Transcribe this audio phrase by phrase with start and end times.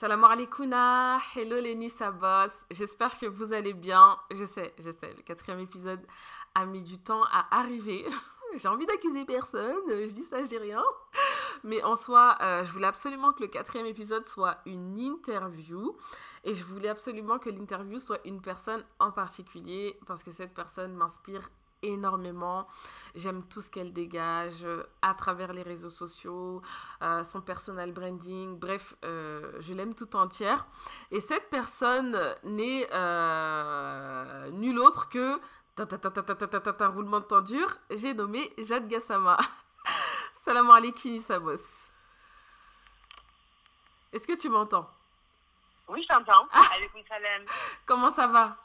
[0.00, 0.72] Salam alaikum,
[1.34, 4.16] hello les Nissa Boss, j'espère que vous allez bien.
[4.30, 5.98] Je sais, je sais, le quatrième épisode
[6.54, 8.06] a mis du temps à arriver.
[8.56, 10.84] J'ai envie d'accuser personne, je dis ça, je dis rien.
[11.64, 15.96] Mais en soi, euh, je voulais absolument que le quatrième épisode soit une interview.
[16.44, 20.94] Et je voulais absolument que l'interview soit une personne en particulier, parce que cette personne
[20.94, 21.50] m'inspire
[21.82, 22.66] énormément.
[23.14, 26.62] J'aime tout ce qu'elle dégage euh, à travers les réseaux sociaux,
[27.02, 30.66] euh, son personal branding, bref, euh, je l'aime tout entière.
[31.10, 32.86] Et cette personne n'est
[34.52, 35.40] nulle autre que
[35.78, 39.36] un roulement de tambour, j'ai nommé Jade Gassama.
[40.32, 41.88] Salam alaikum, Sabos.
[44.12, 44.90] Est-ce que tu m'entends?
[45.88, 46.48] Oui, je t'entends.
[47.08, 47.44] salam.
[47.86, 48.56] Comment ça va?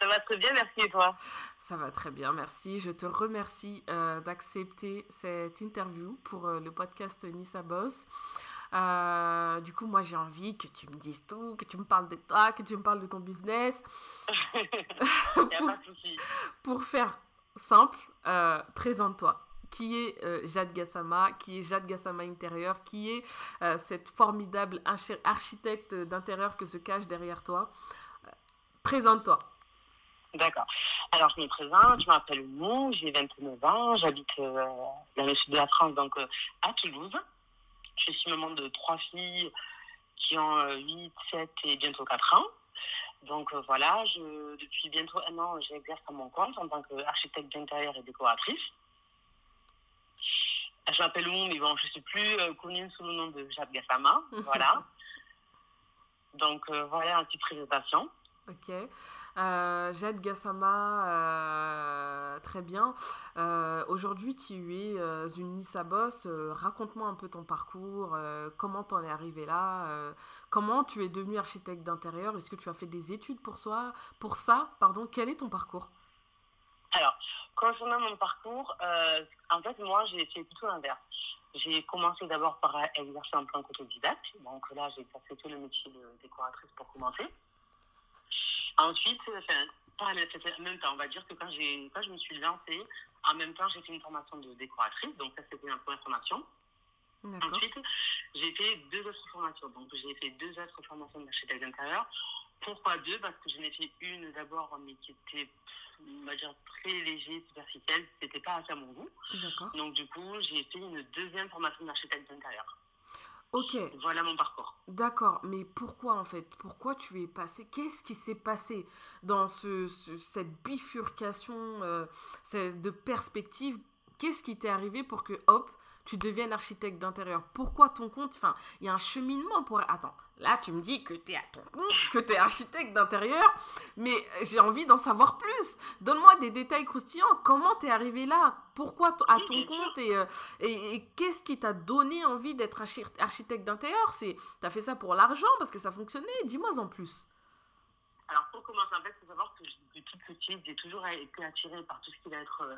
[0.00, 1.14] Ça va très bien, merci et toi?
[1.70, 2.80] Ça va très bien, merci.
[2.80, 8.06] Je te remercie euh, d'accepter cette interview pour euh, le podcast Nissa Boss.
[8.74, 12.08] Euh, du coup, moi, j'ai envie que tu me dises tout, que tu me parles
[12.08, 13.80] de toi, que tu me parles de ton business.
[15.34, 15.48] pour,
[16.64, 17.16] pour, faire
[17.54, 17.98] simple,
[18.74, 19.40] présente-toi.
[19.70, 21.30] Qui est Jade Gassama?
[21.38, 23.24] Qui est Jade Gassama Intérieur Qui est
[23.78, 24.82] cette formidable
[25.22, 27.70] architecte d'intérieur que se cache derrière toi?
[28.82, 29.49] Présente-toi.
[30.34, 30.66] D'accord.
[31.12, 34.64] Alors, je me présente, je m'appelle Mou, j'ai 29 ans, j'habite euh,
[35.16, 36.26] dans le sud de la France, donc euh,
[36.62, 37.16] à Toulouse.
[37.96, 39.50] Je suis maman de trois filles
[40.16, 42.46] qui ont 8, euh, 7 et bientôt 4 ans.
[43.24, 47.94] Donc voilà, je, depuis bientôt un an, j'exerce à mon compte en tant qu'architecte d'intérieur
[47.96, 48.62] et décoratrice.
[50.92, 53.70] Je m'appelle Mou, mais bon, je ne suis plus connue sous le nom de Jade
[53.72, 54.22] Gassama.
[54.32, 54.82] Voilà.
[56.34, 58.08] Donc voilà une petite présentation.
[58.48, 58.74] Ok.
[59.36, 62.94] Euh, Jade Gassama, euh, très bien.
[63.36, 64.96] Euh, aujourd'hui, tu es
[65.36, 66.26] une Nissa Boss.
[66.26, 68.16] Raconte-moi un peu ton parcours.
[68.56, 70.12] comment t'en es arrivé là
[70.50, 73.92] Comment tu es devenue architecte d'intérieur Est-ce que tu as fait des études pour, soi,
[74.18, 75.88] pour ça Pardon, quel est ton parcours?
[76.92, 77.16] Alors,
[77.54, 78.76] concernant mon parcours,
[79.50, 80.98] en fait, moi, j'ai fait plutôt l'inverse.
[81.54, 84.24] J'ai commencé d'abord par exercer en tant qu'autodidacte.
[84.44, 87.28] Donc là, j'ai passé tout le métier de décoratrice pour commencer.
[88.80, 89.64] Ensuite, enfin,
[89.98, 92.82] pas en même temps, on va dire que quand, quand je me suis lancée,
[93.30, 96.44] en même temps, j'ai fait une formation de décoratrice, donc ça, c'était ma première formation.
[97.22, 97.74] Ensuite,
[98.34, 99.68] j'ai fait deux autres formations.
[99.68, 102.06] Donc, j'ai fait deux autres formations d'architecte d'intérieur.
[102.62, 103.18] Pourquoi deux?
[103.18, 105.46] Parce que j'en ai fait une d'abord, mais qui était,
[106.00, 108.06] on va dire, très léger, superficielle.
[108.22, 109.10] C'était pas assez à mon goût.
[109.74, 112.64] Donc, du coup, j'ai fait une deuxième formation d'architecte d'intérieur.
[113.52, 113.76] Ok.
[114.02, 114.76] Voilà mon parcours.
[114.86, 116.48] D'accord, mais pourquoi en fait?
[116.58, 117.66] Pourquoi tu es passé?
[117.72, 118.86] Qu'est-ce qui s'est passé
[119.22, 119.88] dans ce,
[120.18, 122.06] cette bifurcation euh,
[122.52, 123.78] de perspective?
[124.18, 125.70] Qu'est-ce qui t'est arrivé pour que, hop,
[126.10, 129.80] tu deviennes architecte d'intérieur Pourquoi ton compte Enfin, il y a un cheminement pour...
[129.80, 132.92] Attends, là tu me dis que tu es à ton compte, que tu es architecte
[132.92, 133.44] d'intérieur,
[133.96, 135.76] mais j'ai envie d'en savoir plus.
[136.00, 137.38] Donne-moi des détails croustillants.
[137.44, 138.56] Comment tu es arrivé là?
[138.74, 140.26] Pourquoi à ton compte euh,
[140.58, 142.82] Et, et, qu'est-ce qui t'a donné envie d'être
[143.20, 144.12] architecte d'intérieur?
[144.18, 147.24] Tu as fait ça pour l'argent parce que ça fonctionnait Dis-moi en plus.
[148.30, 151.44] Alors pour commencer, en fait, il faut savoir que depuis toute petite, j'ai toujours été
[151.44, 152.62] attirée par tout ce qui va être...
[152.62, 152.76] Euh,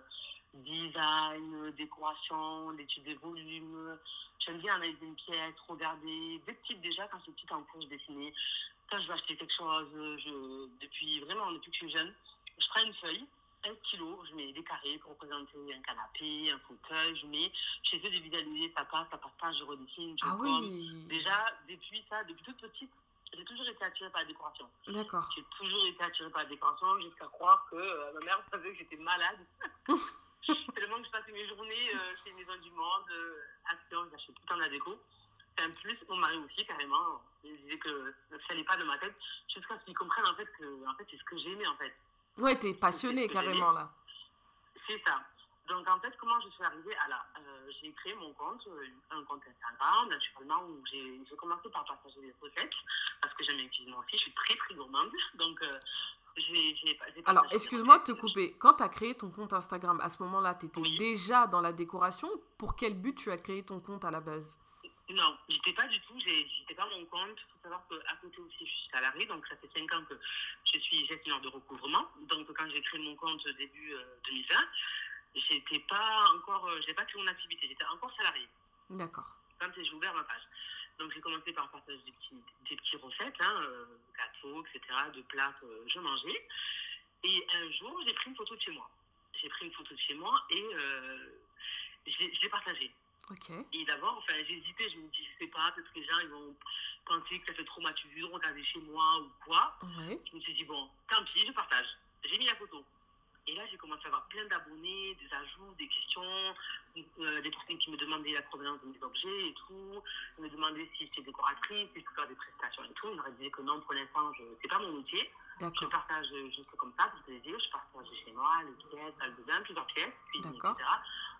[0.55, 3.99] design, décoration, l'étude des volumes.
[4.39, 6.41] J'aime bien analyser une pièce, regarder.
[6.47, 8.33] Dès petite déjà, quand j'étais petite en cours, je dessinais.
[8.91, 12.13] Quand je veux acheter quelque chose, je, depuis vraiment, depuis que je suis jeune,
[12.59, 13.27] je prends une feuille,
[13.65, 17.51] un stylo, je mets des carrés pour représenter un canapé, un fauteuil, je mets,
[17.85, 20.91] j'essaie de visualiser, ça passe, ça passe pas, je redessine, je ah oui.
[21.09, 22.91] Déjà, depuis ça, depuis toute petite,
[23.37, 24.69] j'ai toujours été attirée par la décoration.
[24.89, 25.29] D'accord.
[25.35, 28.79] J'ai toujours été attirée par la décoration jusqu'à croire que euh, ma mère savait que
[28.79, 29.39] j'étais malade.
[30.75, 34.35] Tellement que je passais mes journées euh, chez les Maison du Monde, euh, Action, j'achète
[34.35, 34.99] tout le temps de la déco.
[35.61, 39.15] En plus, mon mari aussi, carrément, il disait que ça n'allait pas de ma tête,
[39.55, 41.95] jusqu'à ce qu'il comprenne en fait que en fait, c'est ce que j'aimais en fait.
[42.39, 43.91] Ouais, t'es passionné carrément là.
[44.89, 45.23] C'est ça.
[45.69, 47.25] Donc en fait, comment je suis arrivée à là?
[47.39, 52.21] Euh, J'ai créé mon compte, euh, un compte Instagram, naturellement, où j'ai commencé par partager
[52.21, 52.75] des recettes,
[53.21, 55.11] parce que j'aime bien cuisiner aussi, je suis très très gourmande.
[55.35, 55.79] Donc euh,
[57.27, 58.57] alors, excuse-moi de te couper.
[58.59, 61.73] Quand tu as créé ton compte Instagram, à ce moment-là, tu étais déjà dans la
[61.73, 62.29] décoration?
[62.59, 64.57] Pour quel but tu as créé ton compte à la base?
[65.11, 66.19] Non, j'étais pas du tout.
[66.19, 67.37] J'étais pas mon compte.
[67.37, 69.27] Il faut savoir qu'à côté aussi, je suis salariée.
[69.27, 70.15] Donc, ça fait 5 ans que
[70.73, 72.07] je suis gestionnaire de recouvrement.
[72.23, 73.95] Donc, quand j'ai créé mon compte début
[74.25, 74.63] 2020, euh,
[75.35, 77.67] j'étais pas encore, euh, j'ai pas créé mon activité.
[77.69, 78.49] J'étais encore salariée.
[78.91, 79.27] D'accord.
[79.59, 80.43] Quand j'ai ouvert ma page.
[80.99, 83.85] Donc j'ai commencé par partager des petits, des petits recettes, hein, euh,
[84.17, 84.81] gâteaux, etc.,
[85.15, 86.49] de plats que je mangeais.
[87.25, 88.89] Et un jour, j'ai pris une photo de chez moi.
[89.41, 91.41] J'ai pris une photo de chez moi et euh,
[92.07, 92.93] je l'ai partagée.
[93.31, 93.51] Ok.
[93.73, 96.19] Et d'abord, enfin, j'ai hésité, je me dis, je sais pas, peut-être que les gens,
[96.23, 96.55] ils vont,
[97.05, 99.79] pensais que ça fait traumatisé de regarder chez moi ou quoi.
[99.99, 101.87] Je me suis dit, bon, tant pis, je partage.
[102.25, 102.85] J'ai mis la photo.
[103.49, 106.23] Et là, j'ai commencé à avoir plein d'abonnés, des ajouts, des questions,
[106.97, 110.03] euh, des personnes qui me demandaient la provenance de mes objets et tout.
[110.39, 113.09] Me demandaient si j'étais décoratrice, si je pouvais faire des prestations et tout.
[113.11, 115.29] Ils m'auraient dit que non, pour l'instant, ce n'est pas mon métier.
[115.61, 117.59] Je partage juste comme ça, pour plaisir.
[117.59, 120.61] Je partage chez moi les pièces, salle de bain, plusieurs pièces, etc.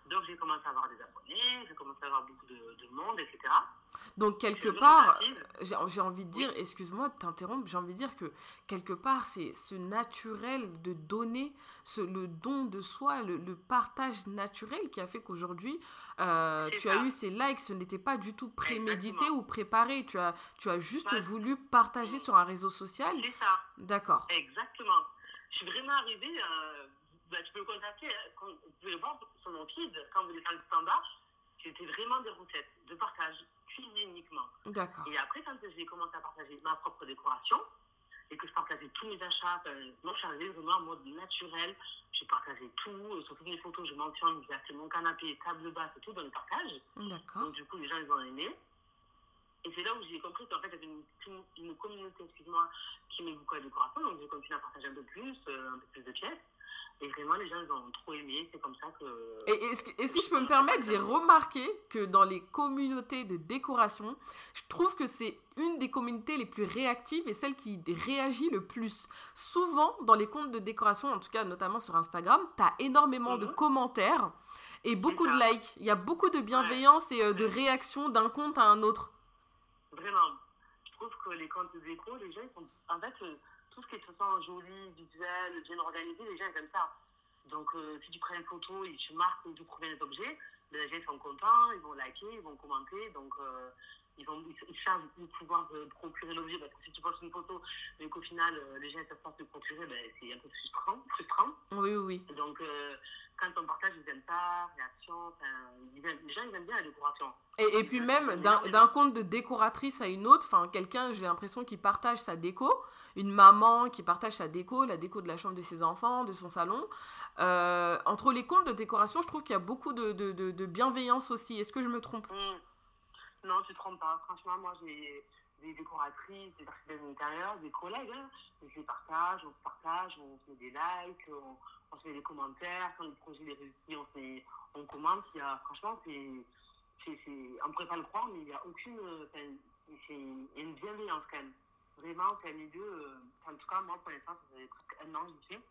[0.09, 3.19] Donc, j'ai commencé à avoir des abonnés, j'ai commencé à avoir beaucoup de, de monde,
[3.19, 3.39] etc.
[4.17, 5.19] Donc, quelque part,
[5.61, 8.31] j'ai envie de dire, excuse-moi de t'interrompre, j'ai envie de dire que
[8.67, 11.51] quelque part, c'est ce naturel de donner,
[11.83, 15.79] ce, le don de soi, le, partage naturel qui a fait qu'aujourd'hui,
[16.19, 20.19] euh, tu as eu ces likes, ce n'était pas du tout prémédité ou préparé, tu
[20.19, 23.15] as, tu as juste voulu partager sur un réseau social.
[23.23, 23.59] C'est ça.
[23.77, 24.27] D'accord.
[24.29, 25.01] Exactement.
[25.49, 26.85] Je suis vraiment arrivée, euh,
[27.31, 30.37] bah, tu peux le contacter, hein, vous pouvez le voir sur mon feed, quand vous
[30.37, 31.03] êtes en standard,
[31.63, 33.35] c'était vraiment des recettes de partage
[33.81, 34.47] uniquement.
[34.65, 35.05] D'accord.
[35.11, 37.57] Et après, quand j'ai commencé à partager ma propre décoration,
[38.31, 39.61] et que je partageais tous mes achats,
[40.03, 41.75] moi, je suis arrivée vraiment en mode naturel.
[42.13, 45.91] Je partageais tout, euh, sur toutes mes photos, je mentionne, c'est mon canapé, table basse
[45.97, 46.71] et tout dans le partage.
[46.95, 47.43] D'accord.
[47.43, 48.55] Donc, du coup, les gens, ils ont aimé.
[49.65, 50.85] Et c'est là où j'ai compris qu'en fait, il y avait
[51.27, 52.69] une, une communauté, excuse-moi,
[53.09, 54.01] qui aimait beaucoup la décoration.
[54.01, 56.39] Donc, j'ai continué à partager un peu plus, euh, un peu plus de pièces.
[57.01, 58.47] Et vraiment, les gens, ils ont trop aimé.
[58.51, 59.05] C'est comme ça que.
[59.47, 64.15] Et, si je peux me permettre, j'ai remarqué que dans les communautés de décoration,
[64.53, 68.65] je trouve que c'est une des communautés les plus réactives et celle qui réagit le
[68.65, 69.09] plus.
[69.33, 73.37] Souvent, dans les comptes de décoration, en tout cas notamment sur Instagram, tu as énormément
[73.37, 73.55] de mhm.
[73.55, 74.31] commentaires
[74.83, 75.73] et beaucoup de likes.
[75.79, 79.11] Il y a beaucoup de bienveillance et euh, de réaction d'un compte à un autre.
[81.31, 82.67] Les comptes de déco, les gens, ils sont.
[82.89, 83.35] En fait, euh,
[83.71, 86.93] tout ce qui se sent joli, visuel, bien organisé, les gens ils aiment ça.
[87.49, 90.37] Donc euh, si tu prends une photo et tu marques d'où provient l'objet,
[90.71, 93.69] ben, les gens sont contents, ils vont liker, ils vont commenter, donc euh,
[94.17, 95.01] ils, vont, ils, savent
[95.39, 95.69] pouvoir
[95.99, 97.61] procurer l'objet parce que si tu postes une photo
[97.99, 100.49] mais qu'au final euh, les gens ne savent pas se procurer, ben, c'est un peu
[100.49, 101.03] frustrant.
[101.09, 101.49] frustrant.
[101.71, 102.19] Oui, oui.
[102.35, 102.61] Donc
[103.37, 105.33] quand on partage, ils aiment ça, réaction,
[105.95, 107.25] les gens ils aiment bien la décoration.
[107.57, 111.63] Et, et puis même d'un compte de décoratrice à une autre, enfin quelqu'un, j'ai l'impression
[111.63, 112.71] qu'il partage sa déco,
[113.15, 116.33] une maman qui partage sa déco, la déco de la chambre de ses enfants, de
[116.33, 116.87] son salon.
[117.39, 120.65] Euh, entre les comptes de décoration, je trouve qu'il y a beaucoup de, de, de,
[120.65, 121.59] bienveillance aussi.
[121.59, 122.29] Est-ce que je me trompe?
[122.31, 122.55] Mmh.
[123.43, 124.21] Non, tu te trompes pas.
[124.25, 125.23] Franchement, moi j'ai
[125.61, 128.29] des décoratrices, des architectes d'intérieur, des collègues, hein.
[128.61, 131.55] je les partage, on partage, on se met des likes, on,
[131.91, 134.43] on se met des commentaires, quand le projet est réussi, on, fait,
[134.75, 135.23] on commente.
[135.35, 136.11] Il y a, franchement, c'est,
[137.07, 138.99] on ne pourrait pas le croire, mais il n'y a aucune.
[140.07, 141.53] c'est une bienveillance quand même.
[141.97, 143.17] Vraiment, c'est un milieu.
[143.47, 145.61] En tout cas, moi, pour l'instant, ça fait presque un an que suis.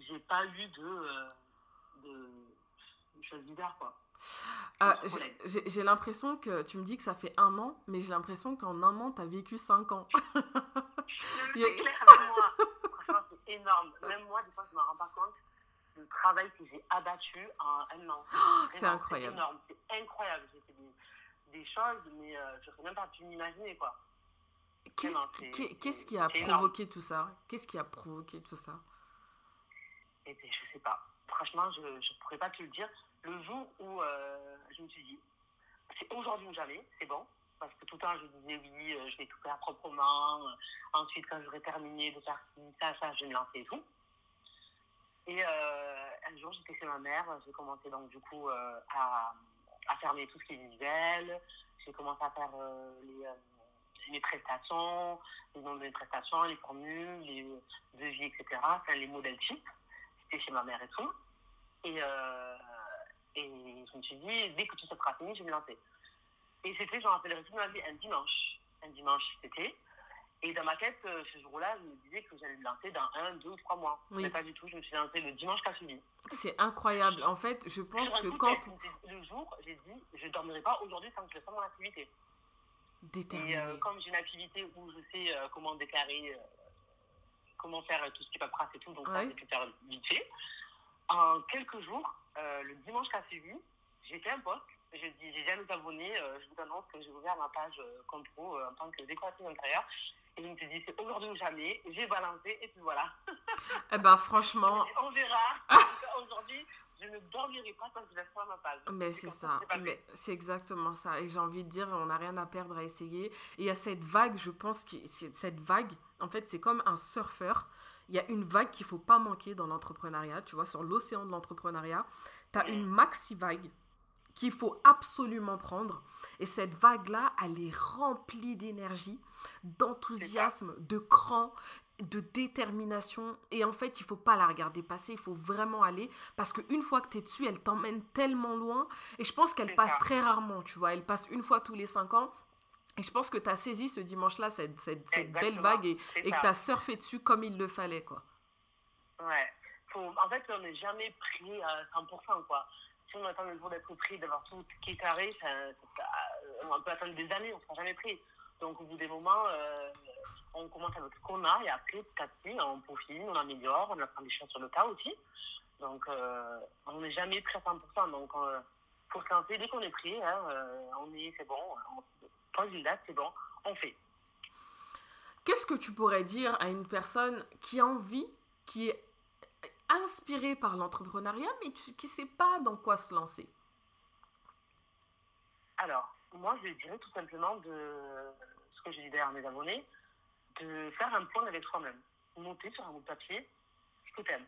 [0.00, 1.28] J'ai pas eu de, euh,
[2.04, 2.28] de,
[3.20, 3.94] de choses bizarres, quoi.
[4.82, 4.94] Euh,
[5.66, 8.82] j'ai l'impression que tu me dis que ça fait un an, mais j'ai l'impression qu'en
[8.82, 10.06] un an, tu as vécu cinq ans.
[10.12, 12.66] c'est clair avec moi.
[12.92, 13.92] Franchement, c'est énorme.
[14.06, 15.34] Même moi, des fois, je ne me rends pas compte
[15.96, 18.24] du travail que j'ai abattu en un an.
[18.72, 19.34] c'est incroyable.
[19.34, 20.44] C'est énorme, c'est incroyable.
[20.52, 20.82] J'ai fait
[21.52, 23.94] des, des, choses, mais euh, je n'aurais même pas pu m'imaginer, quoi.
[24.96, 27.28] Qu'est-ce qui a provoqué tout ça?
[27.48, 28.72] Qu'est-ce qui a provoqué tout ça?
[30.26, 31.09] Eh bien, je sais pas.
[31.30, 32.88] Franchement, je ne pourrais pas te le dire
[33.22, 35.18] le jour où euh, je me suis dit,
[35.98, 37.24] c'est aujourd'hui ou jamais, c'est bon.
[37.58, 40.40] Parce que tout le temps, je disais, oui, euh, je vais tout faire proprement.
[40.94, 42.40] ensuite, quand j'aurai terminé de faire
[42.80, 43.82] ça, ça, je vais me lancer et tout.
[45.26, 47.26] Et euh, un jour, j'étais chez ma mère.
[47.44, 49.34] J'ai commencé donc, du coup, à,
[49.88, 51.40] à fermer tout ce qui est visuel.
[51.84, 52.50] J'ai commencé à faire
[53.02, 53.26] les,
[54.10, 55.18] les prestations,
[55.54, 57.46] les noms des prestations, les formules, les
[57.94, 58.58] devis, etc.
[58.94, 59.68] Les modèles types.
[60.38, 61.10] Chez ma mère et tout.
[61.84, 62.00] Et
[63.36, 65.76] et je me suis dit, dès que tout ça sera fini, je vais me lancer.
[66.64, 68.58] Et c'était, j'en rappellerai toute ma vie, un dimanche.
[68.82, 69.74] Un dimanche, c'était.
[70.42, 73.08] Et dans ma tête, euh, ce jour-là, je me disais que j'allais me lancer dans
[73.14, 74.00] un, deux ou trois mois.
[74.10, 76.00] Mais pas du tout, je me suis lancée le dimanche qui a suivi.
[76.32, 77.22] C'est incroyable.
[77.24, 78.56] En fait, je pense que quand.
[79.08, 82.08] Le jour, j'ai dit, je ne dormirai pas aujourd'hui sans que je fasse mon activité.
[83.02, 83.52] Déterminé.
[83.52, 86.36] Et euh, comme j'ai une activité où je sais euh, comment déclarer,
[87.60, 90.06] comment faire tout ce qui est paperasse et tout, donc ça, j'ai pu faire vite
[90.06, 90.28] fait.
[91.08, 93.54] En quelques jours, euh, le dimanche qui a suivi,
[94.04, 94.62] j'ai fait un post.
[94.92, 98.02] J'ai dit, j'ai jamais abonné, euh, je vous annonce que j'ai ouvert ma page euh,
[98.08, 99.84] Compro en tant que décoratrice intérieure.
[100.36, 101.80] Et je me suis dit, c'est aujourd'hui ou jamais.
[101.90, 103.12] J'ai balancé et puis voilà.
[103.92, 104.84] Eh ben, franchement.
[105.02, 105.56] on verra.
[106.22, 106.66] aujourd'hui,
[107.00, 108.80] je ne dormirai pas que je laisse pas ma page.
[108.92, 109.60] Mais c'est ça.
[109.80, 111.20] Mais c'est exactement ça.
[111.20, 113.26] Et j'ai envie de dire, on n'a rien à perdre à essayer.
[113.26, 116.82] Et il y a cette vague, je pense que cette vague, en fait, c'est comme
[116.86, 117.68] un surfeur
[118.10, 121.24] il y a une vague qu'il faut pas manquer dans l'entrepreneuriat, tu vois, sur l'océan
[121.24, 122.04] de l'entrepreneuriat.
[122.52, 123.70] Tu as une maxi vague
[124.34, 126.02] qu'il faut absolument prendre.
[126.40, 129.18] Et cette vague-là, elle est remplie d'énergie,
[129.62, 131.54] d'enthousiasme, de cran,
[132.02, 133.36] de détermination.
[133.50, 136.10] Et en fait, il faut pas la regarder passer, il faut vraiment aller.
[136.36, 138.88] Parce qu'une fois que tu es dessus, elle t'emmène tellement loin.
[139.18, 140.92] Et je pense qu'elle passe très rarement, tu vois.
[140.92, 142.32] Elle passe une fois tous les cinq ans.
[142.96, 146.30] Et je pense que tu as saisi ce dimanche-là cette, cette, belle vague et, et
[146.30, 148.22] que tu as surfé dessus comme il le fallait, quoi.
[149.20, 149.52] Ouais.
[149.94, 152.66] en fait, on n'est jamais pris à 100%, quoi.
[153.08, 155.48] Si on attend le jour d'être pris, d'avoir tout qui est carré, ça,
[156.64, 158.20] on peut attendre des années, on ne sera jamais pris.
[158.60, 159.90] Donc, au bout des moments, euh,
[160.54, 163.94] on commence avec ce qu'on a et après, petit à petit, on peaufine, on améliore,
[163.96, 165.14] on apprend des choses sur le tas aussi.
[165.80, 168.10] Donc, euh, on n'est jamais prêt à 100%.
[168.10, 168.60] Donc, euh,
[169.10, 170.38] pour se lancer, dès qu'on est pris, hein,
[171.00, 171.60] on est, c'est bon,
[171.96, 172.02] on
[172.52, 173.30] pose une date, c'est bon,
[173.64, 173.94] on fait.
[175.44, 178.26] Qu'est-ce que tu pourrais dire à une personne qui a envie,
[178.66, 179.02] qui est
[179.88, 183.48] inspirée par l'entrepreneuriat, mais qui ne sait pas dans quoi se lancer?
[185.78, 188.32] Alors, moi, je dirais tout simplement de
[188.74, 189.84] ce que j'ai dit derrière mes abonnés,
[190.60, 192.00] de faire un point avec soi-même.
[192.36, 193.46] Monter sur un bout de papier
[194.08, 194.46] ce que tu aimes.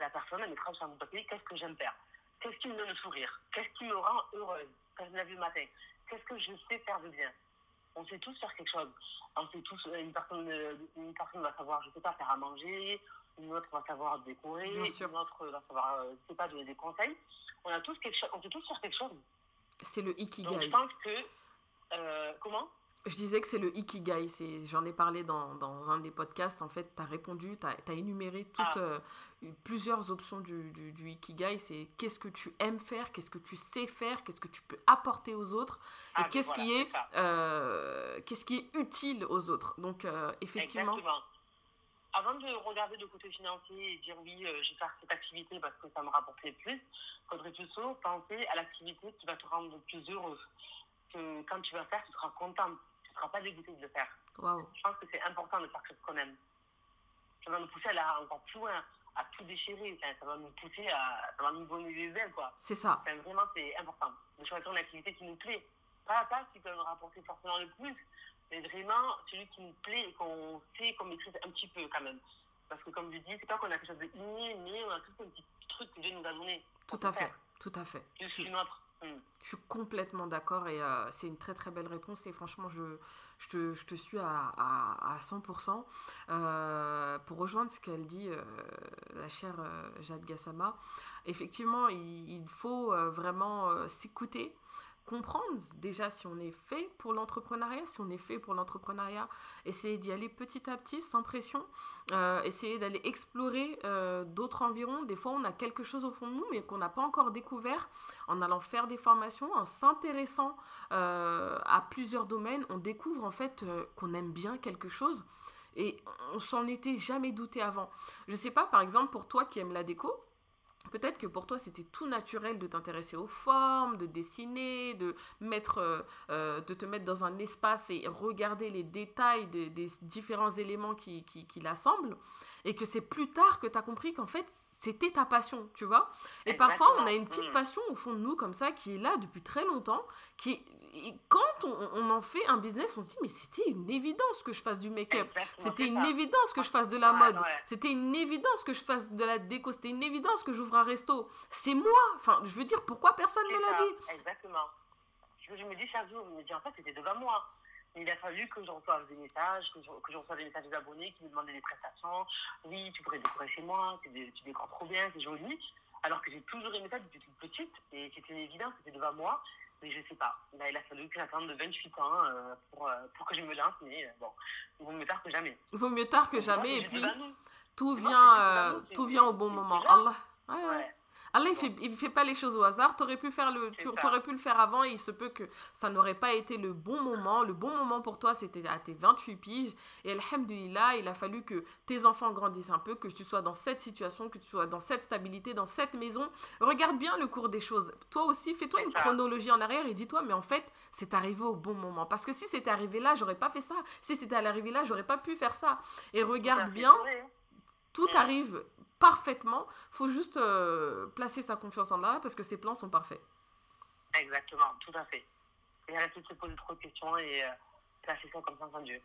[0.00, 1.94] La personne, elle mettra sur un bout de papier qu'est-ce que j'aime faire?
[2.40, 3.40] Qu'est-ce qui me donne le sourire?
[3.52, 4.68] Qu'est-ce qui me rend heureuse?
[4.96, 5.64] Quand je me lève le matin?
[6.08, 7.30] Qu'est-ce que je sais faire de bien?
[7.96, 8.88] On sait tous faire quelque chose.
[9.36, 12.30] On sait tous, euh, une personne, euh, une personne va savoir, je sais pas, faire
[12.30, 13.00] à manger,
[13.38, 14.82] une autre va savoir décorer, une
[15.16, 17.16] autre va savoir, euh, je sais pas, donner des conseils.
[17.64, 19.16] On a tous quelque chose, on sait tous faire quelque chose.
[19.82, 20.48] C'est le ikigai.
[20.48, 22.68] Donc je pense que, comment?
[23.06, 24.28] Je disais que c'est le Ikigai.
[24.64, 26.62] J'en ai parlé dans, dans, un des podcasts.
[26.62, 28.78] En fait, tu as répondu, tu as, énuméré toutes, ah.
[28.78, 28.98] euh,
[29.64, 31.58] plusieurs options du, du, Ikigai.
[31.58, 34.78] C'est qu'est-ce que tu aimes faire, qu'est-ce que tu sais faire, qu'est-ce que tu peux
[34.86, 35.78] apporter aux autres
[36.18, 39.74] et ah, qu'est-ce qui, est, euh, qu'est-ce qui est utile aux autres.
[39.78, 40.92] Donc, euh, effectivement.
[40.92, 41.22] Exactement.
[42.14, 45.74] Avant de regarder le côté financier et dire oui, je vais faire cette activité parce
[45.76, 49.70] que ça me rapporterait plus, il faudrait plutôt penser à l'activité qui va te rendre
[49.72, 50.40] le plus heureuse
[51.12, 52.70] que quand tu vas faire, tu seras content.
[53.02, 54.08] Tu ne seras pas dégoûté de le faire.
[54.38, 56.34] Je pense que c'est important de faire ce qu'on aime.
[57.44, 58.84] Ça va nous pousser à aller encore plus loin,
[59.16, 59.98] à tout déchirer.
[60.00, 61.32] Ça, va nous pousser à.
[61.36, 62.52] Ça va nous donner les ailes, quoi.
[62.60, 63.02] C'est ça.
[63.24, 64.12] vraiment, c'est important.
[64.38, 65.64] De choisir une activité qui nous plaît.
[66.06, 67.94] Pas, pas qui peut nous rapporter forcément le plus,
[68.50, 72.00] mais vraiment celui qui nous plaît et qu'on sait, qu'on maîtrise un petit peu quand
[72.00, 72.18] même.
[72.68, 74.90] Parce que comme je dis, c'est pas qu'on a quelque chose de inné, mais on
[74.90, 76.64] a tout un petit truc que Dieu nous a donné.
[76.86, 78.02] Tout à fait, tout à fait.
[78.20, 78.80] Je suis notre.
[79.02, 82.82] Je suis complètement d'accord et euh, c'est une très très belle réponse et franchement je,
[83.38, 85.84] je, te, je te suis à, à, à 100%.
[86.30, 88.42] Euh, pour rejoindre ce qu'elle dit, euh,
[89.14, 89.56] la chère
[90.00, 90.76] Jade Gassama,
[91.26, 94.54] effectivement il faut vraiment s'écouter
[95.08, 99.26] comprendre déjà si on est fait pour l'entrepreneuriat, si on est fait pour l'entrepreneuriat,
[99.64, 101.64] essayer d'y aller petit à petit, sans pression,
[102.12, 105.04] euh, essayer d'aller explorer euh, d'autres environs.
[105.04, 107.30] Des fois, on a quelque chose au fond de nous, mais qu'on n'a pas encore
[107.30, 107.88] découvert.
[108.28, 110.54] En allant faire des formations, en s'intéressant
[110.92, 113.64] euh, à plusieurs domaines, on découvre en fait
[113.96, 115.24] qu'on aime bien quelque chose.
[115.76, 115.96] Et
[116.34, 117.88] on s'en était jamais douté avant.
[118.26, 120.12] Je sais pas, par exemple, pour toi qui aimes la déco,
[120.90, 125.78] Peut-être que pour toi, c'était tout naturel de t'intéresser aux formes, de dessiner, de, mettre,
[125.78, 130.94] euh, euh, de te mettre dans un espace et regarder les détails des différents éléments
[130.94, 132.16] qui, qui, qui l'assemblent.
[132.64, 134.46] Et que c'est plus tard que tu as compris qu'en fait,
[134.78, 136.10] c'était ta passion, tu vois.
[136.46, 137.52] Et parfois, on a une petite mm.
[137.52, 140.04] passion au fond de nous comme ça qui est là depuis très longtemps,
[140.36, 140.64] qui
[141.28, 144.62] quand on, en fait un business, on se dit mais c'était une évidence que je
[144.62, 148.64] fasse du make-up, c'était une évidence que je fasse de la mode, c'était une évidence
[148.64, 151.28] que je fasse de la déco, c'était une évidence que j'ouvre un resto.
[151.50, 152.00] C'est moi.
[152.16, 154.14] Enfin, je veux dire pourquoi personne ne me l'a dit?
[154.14, 154.66] Exactement.
[155.40, 157.44] Je me dis chaque jour, je me dis en fait c'était devant moi
[157.96, 160.74] il a fallu que je reçoive des messages, que je, que reçoive des messages des
[160.74, 162.26] abonnés qui me demandaient des prestations.
[162.64, 164.10] Oui, tu pourrais décorer chez moi, tu
[164.44, 165.58] décores trop bien, c'est joli.
[166.02, 169.42] Alors que j'ai toujours aimé ça depuis toute petite et c'était évident, c'était devant moi.
[169.82, 170.36] Mais je sais pas.
[170.52, 173.74] il a fallu que j'attende 28 ans euh, pour, euh, pour que je me lance.
[173.82, 174.26] Mais euh, bon,
[174.80, 175.56] il vaut mieux tard que jamais.
[175.72, 176.78] Il vaut mieux tard que jamais.
[176.78, 177.04] et puis,
[177.76, 179.80] tout vient, tout vient au bon moment.
[179.88, 180.16] Allah.
[180.48, 180.94] Ouais,
[181.32, 182.96] Allah, il fait, il fait pas les choses au hasard.
[183.00, 185.44] Aurais pu faire le, tu aurais pu le faire avant et il se peut que
[185.74, 187.42] ça n'aurait pas été le bon moment.
[187.42, 189.72] Le bon moment pour toi, c'était à tes 28 piges.
[190.04, 193.54] Et alhamdulillah, il a fallu que tes enfants grandissent un peu, que tu sois dans
[193.54, 196.28] cette situation, que tu sois dans cette stabilité, dans cette maison.
[196.60, 197.92] Regarde bien le cours des choses.
[198.10, 201.54] Toi aussi, fais-toi une chronologie en arrière et dis-toi, mais en fait, c'est arrivé au
[201.54, 202.06] bon moment.
[202.06, 203.74] Parce que si c'était arrivé là, j'aurais pas fait ça.
[204.02, 205.78] Si c'était arrivé là, j'aurais pas pu faire ça.
[206.12, 206.94] Et regarde bien,
[207.92, 208.16] tout mm.
[208.16, 208.64] arrive
[208.98, 209.66] parfaitement.
[209.92, 213.20] Il faut juste euh, placer sa confiance en là parce que ses plans sont parfaits.
[214.18, 215.24] Exactement, tout à fait.
[215.94, 217.48] Arrêter de se poser trop de questions et euh,
[218.02, 219.00] placer ça comme ça en Dieu.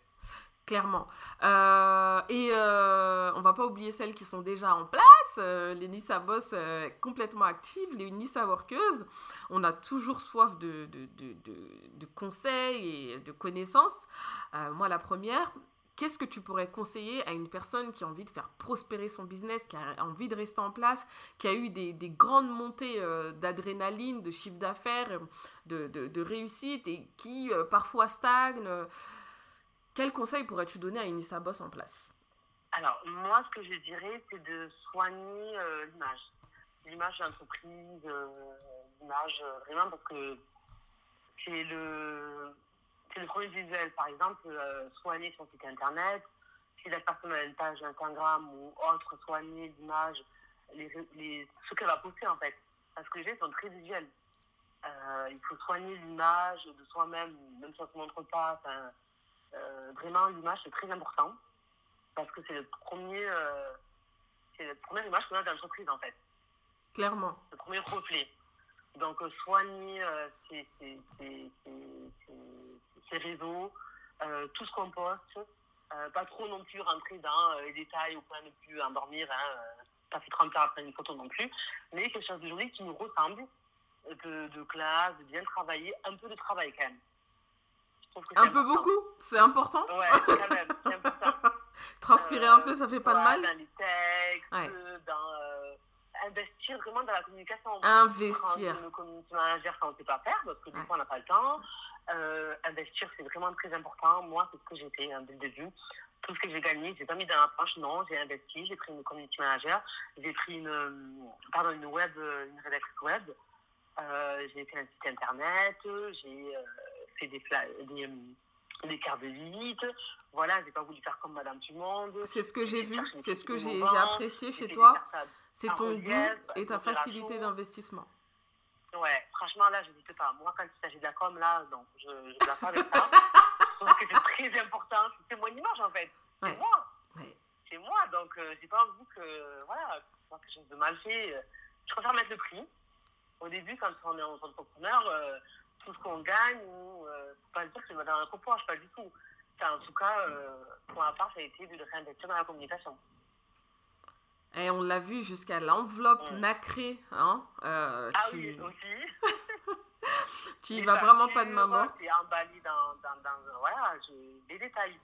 [0.65, 1.07] Clairement.
[1.43, 5.37] Euh, et euh, on va pas oublier celles qui sont déjà en place.
[5.37, 6.53] Les Nissa Boss
[7.01, 9.05] complètement actives, les Nissa Workeuses.
[9.49, 11.35] On a toujours soif de, de, de,
[11.95, 14.07] de conseils et de connaissances.
[14.73, 15.51] moi, la première,
[15.95, 19.23] qu'est-ce que tu pourrais conseiller à une personne qui a envie de faire prospérer son
[19.23, 21.05] business, qui a envie de rester en place,
[21.37, 22.99] qui a eu des, des grandes montées
[23.35, 25.19] d'adrénaline, de chiffre d'affaires,
[25.65, 28.67] de, de, réussite et qui parfois stagne
[29.93, 32.13] quel conseil pourrais-tu donner à une Boss en place?
[32.71, 36.19] Alors, moi, ce que je dirais, c'est de soigner euh, l'image.
[36.87, 38.27] L'image d'entreprise, euh,
[38.99, 40.37] l'image, euh, vraiment, parce que
[41.45, 42.55] c'est le,
[43.13, 43.91] c'est le premier visuel.
[43.91, 44.49] Par exemple,
[45.01, 46.23] soigner son site internet.
[46.81, 50.17] Si la personne a une page Instagram ou autre, soigner l'image,
[50.73, 52.55] les, les, ce qu'elle va poster, en fait.
[52.95, 54.07] Parce que les gens sont très visuels.
[55.31, 58.59] il faut soigner l'image de soi-même, même si on ne se montre pas.
[59.55, 61.33] Euh, vraiment, l'image, c'est très important
[62.15, 63.73] parce que c'est le premier, euh,
[64.57, 66.13] c'est la première image qu'on a d'entreprise, en fait.
[66.93, 67.35] Clairement.
[67.51, 68.27] Le premier reflet.
[68.99, 70.03] Donc, euh, soigner
[73.09, 73.71] ces, réseaux,
[74.53, 75.39] tout ce qu'on poste,
[76.13, 79.83] pas trop non plus rentrer dans les détails au point de ne plus endormir, hein,
[80.09, 81.49] pas fait 30 heures après une photo non plus,
[81.91, 83.45] mais quelque chose de joli qui nous ressemble,
[84.09, 86.99] de, de classe, de bien travailler, un peu de travail quand même.
[88.35, 89.85] Un peu beaucoup, c'est important.
[89.97, 91.49] Ouais, quand même, c'est important.
[92.01, 93.41] Transpirer un peu, ça fait pas de mal.
[93.41, 95.73] Dans les textes, dans euh,
[96.27, 97.83] investir vraiment dans la communication.
[97.83, 98.79] Investir.
[98.81, 101.05] Le community manager, ça on ne sait pas faire parce que des fois on n'a
[101.05, 101.59] pas le temps.
[102.09, 104.23] Euh, investir, c'est vraiment très important.
[104.23, 105.69] Moi, c'est ce que j'ai fait hein, dès le début.
[106.21, 108.75] Tout ce que j'ai gagné, j'ai pas mis dans la poche, non, j'ai investi, j'ai
[108.75, 109.81] pris une community manager,
[110.17, 110.89] j'ai pris une, euh,
[111.51, 113.23] pardon, une web, une rédactrice web,
[114.53, 116.53] j'ai fait un site internet, j'ai
[117.19, 119.85] fait des, des, euh, des cartes de visite.
[120.31, 122.25] Voilà, j'ai pas voulu faire comme Madame le Monde.
[122.25, 124.93] C'est ce que j'ai vu, c'est ce que j'ai apprécié chez toi.
[125.55, 126.11] C'est ton goût
[126.55, 128.07] et ta facilité d'investissement.
[128.93, 130.33] Ouais, franchement, là, je n'hésite pas.
[130.33, 133.09] Moi, quand il s'agit de la com, là, non, je ne pas avec ça.
[133.59, 135.07] je trouve que c'est très important.
[135.29, 136.09] C'est mon image, en fait.
[136.41, 136.87] C'est moi.
[137.69, 138.07] C'est moi.
[138.11, 141.43] Donc, euh, j'ai pas envie que, voilà, que quelque chose de mal fait.
[141.87, 142.67] Je préfère mettre le prix.
[143.39, 145.37] Au début, quand on est entrepreneur, euh,
[145.83, 148.87] tout ce qu'on gagne, ou euh, pas dire que c'est dans un reproche, pas du
[148.95, 149.11] tout.
[149.61, 152.97] en tout cas, euh, pour ma part, ça a été de réinvestir dans la communication.
[154.55, 156.99] Et on l'a vu jusqu'à l'enveloppe nacrée.
[157.11, 159.23] Hein, euh, ah oui, aussi.
[160.63, 161.95] tu y vas vraiment pas de main morte.
[161.99, 163.93] C'est emballé dans, dans, dans, voilà,
[164.47, 164.97] des détails.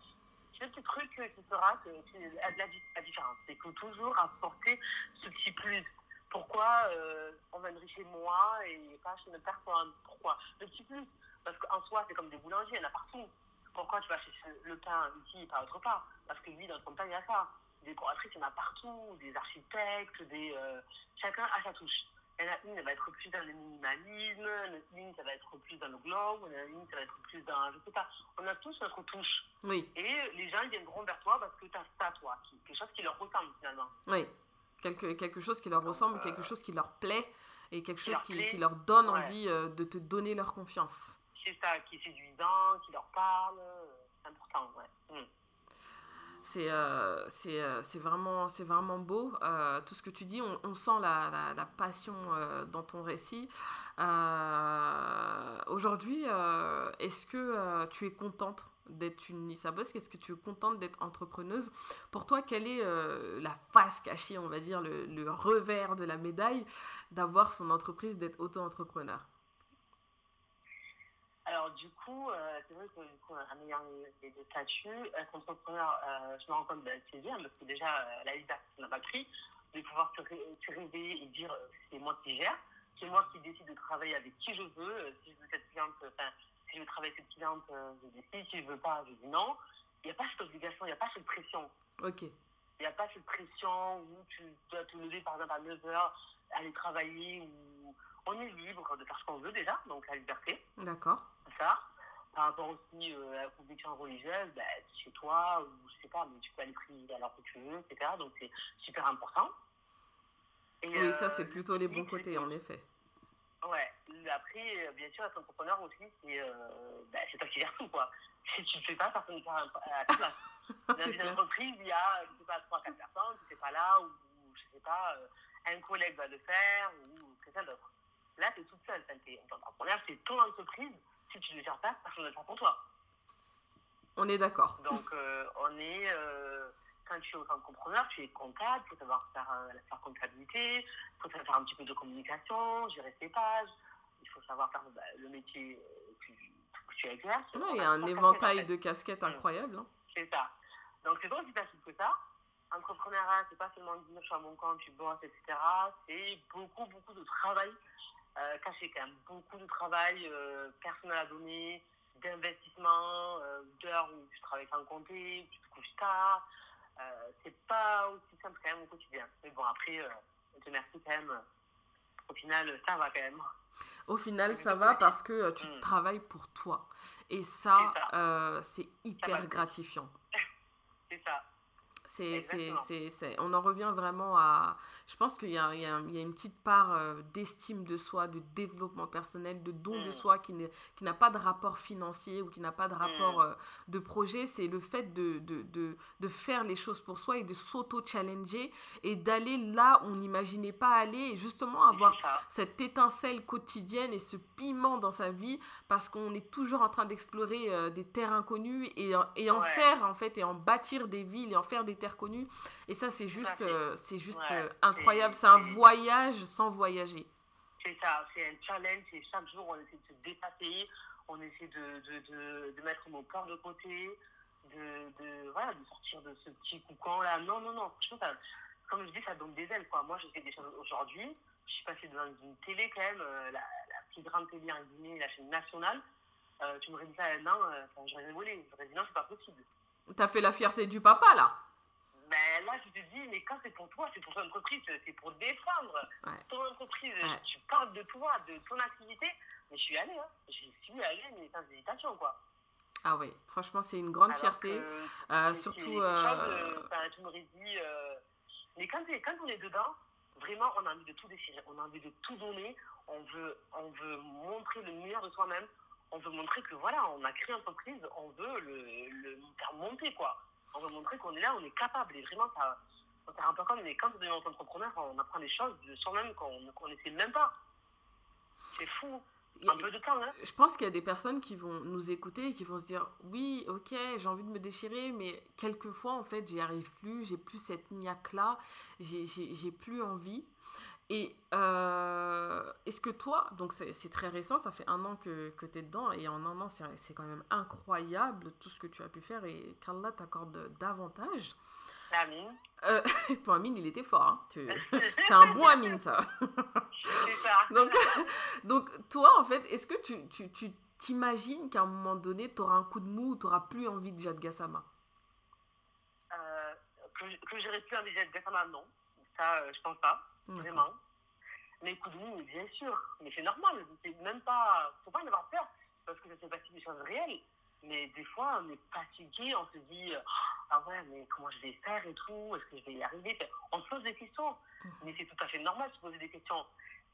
[0.61, 3.37] Le petit truc qui fera que, la, la différence.
[3.47, 4.77] C'est qu'il faut toujours apporter
[5.23, 5.85] ce petit plus
[6.29, 9.91] pourquoi euh, on va chez moi et pas chez une personne?
[10.05, 10.37] Pourquoi?
[10.59, 11.03] Le petit plus,
[11.43, 13.27] parce qu'en soi, c'est comme des boulangers, il y en a partout.
[13.73, 16.07] Pourquoi tu vas chercher le pain ici et pas autre part?
[16.27, 17.47] Parce que lui, dans son pain, il y a ça.
[17.83, 20.81] Des décoratrices, il y en a partout, des architectes, des, euh,
[21.15, 22.05] chacun a sa touche.
[22.39, 24.49] Il y en a une, elle va être plus dans le minimalisme,
[24.95, 27.01] une, ça va être plus dans le globe, il y en a une, ça va
[27.01, 28.07] être plus dans, je sais pas.
[28.37, 29.43] On a tous notre touche.
[29.63, 29.89] Oui.
[29.95, 33.01] Et les gens, viendront vers toi parce que tu as ça, toi, quelque chose qui
[33.01, 33.87] leur ressemble finalement.
[34.07, 34.25] Oui
[34.81, 37.27] quelque, quelque chose qui leur ressemble, quelque chose qui leur plaît
[37.71, 41.17] et quelque chose qui, qui, leur donne envie euh, de te donner leur confiance.
[41.43, 43.59] C'est ça, qui est séduisant, qui leur parle,
[44.21, 45.19] c'est important, ouais.
[45.19, 45.25] Mm.
[46.53, 49.31] C'est euh, euh, c'est vraiment, vraiment beau.
[49.85, 52.15] tout ce que tu dis, on, sent la, passion
[52.71, 53.47] dans ton récit.
[55.67, 56.23] Aujourd'hui,
[56.99, 61.71] est-ce que tu es contente d'être une Nissa Est-ce que tu es contente d'être entrepreneuse?
[62.11, 66.03] Pour toi, quelle est euh, la face cachée, on va dire, le, le revers de
[66.03, 66.65] la médaille
[67.11, 69.19] d'avoir son entreprise, d'être auto-entrepreneur?
[71.49, 73.81] Alors du coup, euh, c'est vrai que un meilleur
[74.21, 77.65] des deux statuts, être entrepreneur, euh, je me rends compte de c'est bien parce que
[77.65, 77.87] déjà
[78.23, 79.27] la liberté n'a pas pris,
[79.73, 80.21] de pouvoir se,
[80.71, 81.55] réveiller et dire
[81.89, 82.57] c'est moi qui gère,
[82.99, 85.93] c'est moi qui décide de travailler avec qui je veux, si je veux cette cliente,
[86.05, 86.29] enfin
[86.69, 89.03] si je veux travailler avec cette cliente, euh, je dis si, si je veux pas,
[89.07, 89.55] je dis non.
[90.03, 91.69] Il n'y a pas cette obligation, il n'y a pas cette pression.
[92.03, 92.21] Ok.
[92.21, 96.11] Il n'y a pas cette pression où tu dois te lever par exemple à 9h,
[96.51, 100.61] aller travailler, où on est libre de faire ce qu'on veut déjà, donc la liberté.
[100.77, 101.21] D'accord.
[101.59, 101.79] Ça.
[102.33, 104.63] Par rapport aussi euh, à la conviction religieuse, bah,
[105.03, 107.79] chez toi, ou je sais pas, mais tu peux aller prier alors que tu veux,
[107.79, 108.11] etc.
[108.17, 109.49] Donc c'est super important.
[110.83, 112.79] oui, ça c'est euh, plutôt les bons côtés, en effet.
[113.67, 113.91] Ouais.
[114.33, 116.39] Après, euh, bien sûr, être entrepreneur aussi, c'est
[117.11, 118.09] bah, toi qui gères tout, quoi.
[118.55, 120.33] Si tu ne fais pas, personne ne fera à ta place.
[120.87, 123.71] Dans une entreprise, il y a, je sais pas, 3-4 personnes, tu ne fais pas
[123.71, 124.09] là, ou,
[124.55, 125.17] je sais pas,
[125.67, 127.91] un collègue va le faire, ou quelqu'un d'autre.
[128.39, 129.03] Là, tu es toute seule.
[129.25, 130.95] Tu es entrepreneur, c'est ton entreprise.
[131.31, 132.77] Si tu ne le gères pas, personne ne le pour toi.
[134.17, 134.77] On est d'accord.
[134.83, 135.45] Donc, euh,
[135.79, 136.69] est, euh,
[137.07, 141.21] quand tu es entrepreneur, tu es comptable, il faut savoir faire euh, la comptabilité, il
[141.21, 143.69] faut savoir faire un petit peu de communication, gérer ses pages,
[144.21, 145.79] il faut savoir faire bah, le métier
[146.21, 147.43] que, que tu exerces.
[147.53, 149.25] il y a un éventail de casquettes mm.
[149.25, 149.77] incroyable.
[149.77, 149.85] Hein.
[150.13, 150.49] C'est ça.
[151.05, 152.13] Donc c'est pas aussi facile que ça.
[152.75, 155.57] Entrepreneuriat, c'est pas seulement dire je suis à mon compte, tu bosses, etc.
[156.07, 157.71] C'est beaucoup, beaucoup de travail
[158.39, 159.15] euh, caché quand même.
[159.27, 161.83] Beaucoup de travail euh, personnel à donner,
[162.21, 166.47] d'investissement, euh, d'heures où tu travailles sans compter, où tu te couches tard.
[167.43, 169.25] c'est pas aussi simple quand même au quotidien.
[169.43, 169.99] Mais bon, après,
[170.55, 171.41] on te remercie quand même.
[172.27, 173.41] Au final, ça va quand même.
[174.07, 175.79] Au final, ça va parce que tu mm.
[175.81, 176.87] travailles pour toi.
[177.29, 177.93] Et ça,
[178.63, 180.09] c'est hyper gratifiant.
[181.09, 181.43] c'est ça.
[182.09, 184.77] C'est, on en revient vraiment à.
[185.07, 187.15] Je pense qu'il y a, il y a, il y a une petite part euh,
[187.33, 190.13] d'estime de soi, de développement personnel, de don de mm.
[190.13, 190.53] soi qui,
[190.95, 193.41] qui n'a pas de rapport financier ou qui n'a pas de rapport mm.
[193.41, 193.53] euh,
[193.87, 194.45] de projet.
[194.45, 198.71] C'est le fait de, de, de, de, faire les choses pour soi et de s'auto-challenger
[199.03, 202.15] et d'aller là où on n'imaginait pas aller et justement avoir
[202.49, 207.05] cette étincelle quotidienne et ce piment dans sa vie parce qu'on est toujours en train
[207.05, 211.23] d'explorer euh, des terres inconnues et, et en faire en fait et en bâtir des
[211.23, 212.47] villes et en faire des connues.
[212.87, 215.33] Et ça, c'est juste, euh, c'est juste euh, incroyable.
[215.35, 217.25] C'est un voyage sans voyager.
[217.83, 219.03] C'est ça, c'est un challenge.
[219.13, 220.89] Et chaque jour, on essaie de se dépasser.
[221.27, 224.09] On essaie de, de, de, mettre nos peurs de côté,
[224.73, 227.37] de, de, voilà, de sortir de ce petit coucan là.
[227.39, 227.89] Non, non, non.
[227.89, 228.33] Franchement, ça,
[228.89, 229.87] comme je dis, ça donne des ailes.
[229.89, 230.01] Quoi.
[230.03, 231.35] Moi, je fais des choses aujourd'hui.
[231.67, 234.83] Je suis passée devant une télé quand même, euh, la, la, plus grande télé en
[234.95, 236.01] Guinée, la chaîne nationale.
[236.81, 238.65] tu m'aurais dit ça enfin, j'aurais rigolé.
[238.71, 239.61] J'aurais dit non, c'est pas possible.
[240.15, 241.53] T'as fait la fierté du papa là
[242.59, 245.13] ben là, je te dis, mais quand c'est pour toi, c'est pour ton entreprise, c'est
[245.13, 246.07] pour défendre
[246.49, 247.13] ton entreprise.
[247.43, 249.27] Tu parles de toi, de ton activité.
[249.71, 250.27] Mais je suis allée, hein.
[250.47, 252.35] Je suis allée, mais sans hésitation, quoi.
[253.03, 254.81] Ah oui, franchement, c'est une grande fierté.
[255.31, 256.01] Euh, surtout.
[256.01, 256.83] Euh...
[257.15, 257.77] tu m'aurais dit.
[257.77, 258.15] Euh...
[258.77, 259.95] Mais quand, quand on est dedans,
[260.41, 261.61] vraiment, on a envie de tout déchirer.
[261.67, 262.75] On a envie de tout donner.
[263.07, 265.65] On veut, on veut montrer le meilleur de soi-même.
[266.11, 269.73] On veut montrer que voilà, on a créé une entreprise, on veut le, le faire
[269.75, 270.35] monter, quoi
[270.73, 272.15] on veut montrer qu'on est là, on est capable.
[272.15, 272.77] Et vraiment, ça,
[273.35, 276.33] ça un peu comme, mais quand on devient entrepreneur, on apprend des choses de soi-même
[276.33, 277.53] qu'on ne connaissait même pas.
[278.77, 279.21] C'est fou.
[279.67, 280.31] Un peu de temps, hein.
[280.41, 282.85] Je pense qu'il y a des personnes qui vont nous écouter et qui vont se
[282.85, 287.25] dire oui, ok, j'ai envie de me déchirer, mais quelquefois, en fait, j'y arrive plus,
[287.27, 288.57] j'ai plus cette niaque-là,
[289.01, 290.45] j'ai plus envie.
[291.11, 295.65] Et euh, est-ce que toi, donc c'est très récent, ça fait un an que, que
[295.65, 299.01] tu es dedans, et en un an, c'est quand même incroyable tout ce que tu
[299.01, 301.55] as pu faire, et qu'Allah t'accorde davantage.
[302.11, 302.55] Amine.
[302.85, 303.01] Euh,
[303.45, 304.21] ton Amine, il était fort.
[304.21, 304.41] Hein.
[305.27, 306.19] c'est un bon Amine, ça.
[306.39, 307.67] c'est ça.
[307.71, 307.91] donc,
[308.63, 312.61] donc, toi, en fait, est-ce que tu, tu, tu t'imagines qu'à un moment donné, tu
[312.61, 314.83] auras un coup de mou, tu n'auras plus envie de Jade Gassama?
[316.33, 316.73] Euh,
[317.15, 318.85] Que, que j'aurais plus envie de Jade Gassama, non.
[319.37, 320.21] Ça, euh, je pense pas.
[320.57, 320.93] Vraiment.
[321.81, 322.97] Mais coup de mou, bien sûr.
[323.21, 323.85] Mais c'est normal.
[324.03, 324.91] C'est même pas.
[325.05, 325.67] Faut pas en avoir peur.
[326.05, 327.39] Parce que ça fait partie des choses réelles.
[327.83, 330.13] Mais des fois, on est fatigué, on se dit
[330.69, 332.55] Ah ouais, mais comment je vais faire et tout?
[332.55, 333.37] Est-ce que je vais y arriver?
[333.71, 334.55] On se pose des questions.
[334.83, 334.91] Mhm.
[335.05, 336.65] Mais c'est tout à fait normal de se poser des questions.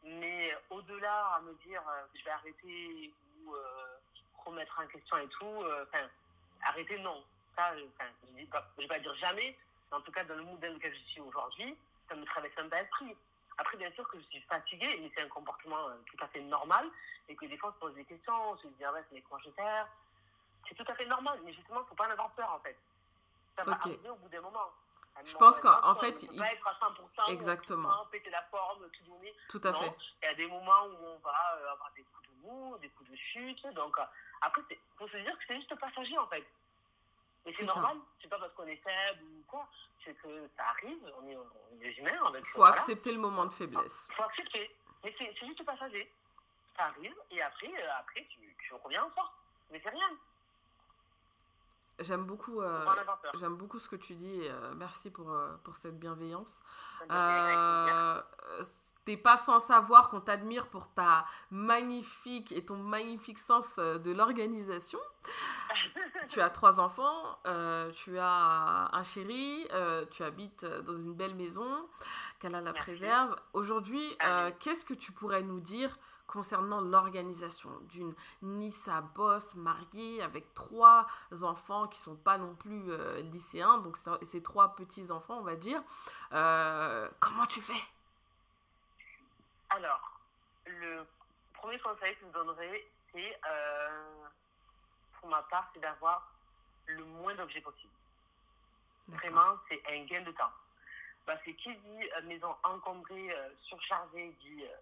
[0.04, 3.86] Mais au-delà à me dire euh, Je vais arrêter ou euh,
[4.45, 6.06] remettre en question et tout, euh, enfin,
[6.63, 7.24] arrêter, non.
[7.56, 9.58] Ça, je ne vais pas dire jamais.
[9.91, 11.76] Mais en tout cas, dans le monde dans lequel je suis aujourd'hui,
[12.07, 13.15] ça me traverse un peu l'esprit.
[13.57, 16.41] Après, bien sûr que je suis fatiguée, mais c'est un comportement euh, tout à fait
[16.41, 16.89] normal,
[17.29, 19.21] et que des fois, on se pose des questions, on se dit, ah ouais, c'est
[19.21, 19.87] comment je vais faire.
[20.67, 22.59] C'est tout à fait normal, mais justement, il ne faut pas en avoir peur, en
[22.59, 22.77] fait.
[23.57, 24.71] Ça va arriver au bout d'un moment.
[25.23, 28.05] Je pense qu'en fait, il pas être à 100%, exactement.
[28.11, 29.33] péter la forme, tout donner.
[29.47, 29.93] Tout à fait.
[30.21, 32.89] Il y a des moments où on va euh, avoir des coups de mou, des
[32.89, 33.65] coups de chute.
[33.73, 34.03] Donc, euh,
[34.41, 36.45] après, il faut se dire que c'est juste passager, en fait.
[37.45, 39.67] Et c'est normal, c'est pas parce qu'on est faible ou quoi,
[40.03, 42.31] c'est que ça arrive, on est, on est des humains.
[42.39, 44.08] Il faut accepter le moment de faiblesse.
[44.10, 46.12] Il faut accepter, mais c'est juste passager.
[46.75, 49.31] Ça arrive, et après, euh, après tu, tu reviens en force.
[49.71, 50.10] Mais c'est rien.
[51.99, 52.86] J'aime beaucoup, euh,
[53.36, 54.41] j'aime beaucoup ce que tu dis.
[54.47, 56.62] Euh, merci pour, pour cette bienveillance.
[59.05, 64.99] T'es pas sans savoir qu'on t'admire pour ta magnifique et ton magnifique sens de l'organisation.
[66.27, 67.37] tu as trois enfants,
[67.93, 69.67] tu as un chéri,
[70.11, 71.87] tu habites dans une belle maison,
[72.39, 73.35] qu'elle a la préserve.
[73.53, 74.17] Aujourd'hui,
[74.59, 81.07] qu'est-ce que tu pourrais nous dire concernant l'organisation d'une Nissa boss mariée avec trois
[81.43, 85.55] enfants qui sont pas non plus euh, lycéens, donc ces trois petits enfants, on va
[85.55, 85.81] dire.
[86.33, 87.81] Euh, comment tu fais?
[89.75, 89.99] Alors,
[90.67, 91.05] le
[91.53, 94.25] premier conseil que je vous donnerai, c'est euh,
[95.19, 96.31] pour ma part, c'est d'avoir
[96.85, 97.91] le moins d'objets possible.
[99.09, 100.51] Vraiment, c'est un gain de temps.
[101.25, 104.75] Parce que qui dit euh, maison encombrée, euh, surchargée, dit euh,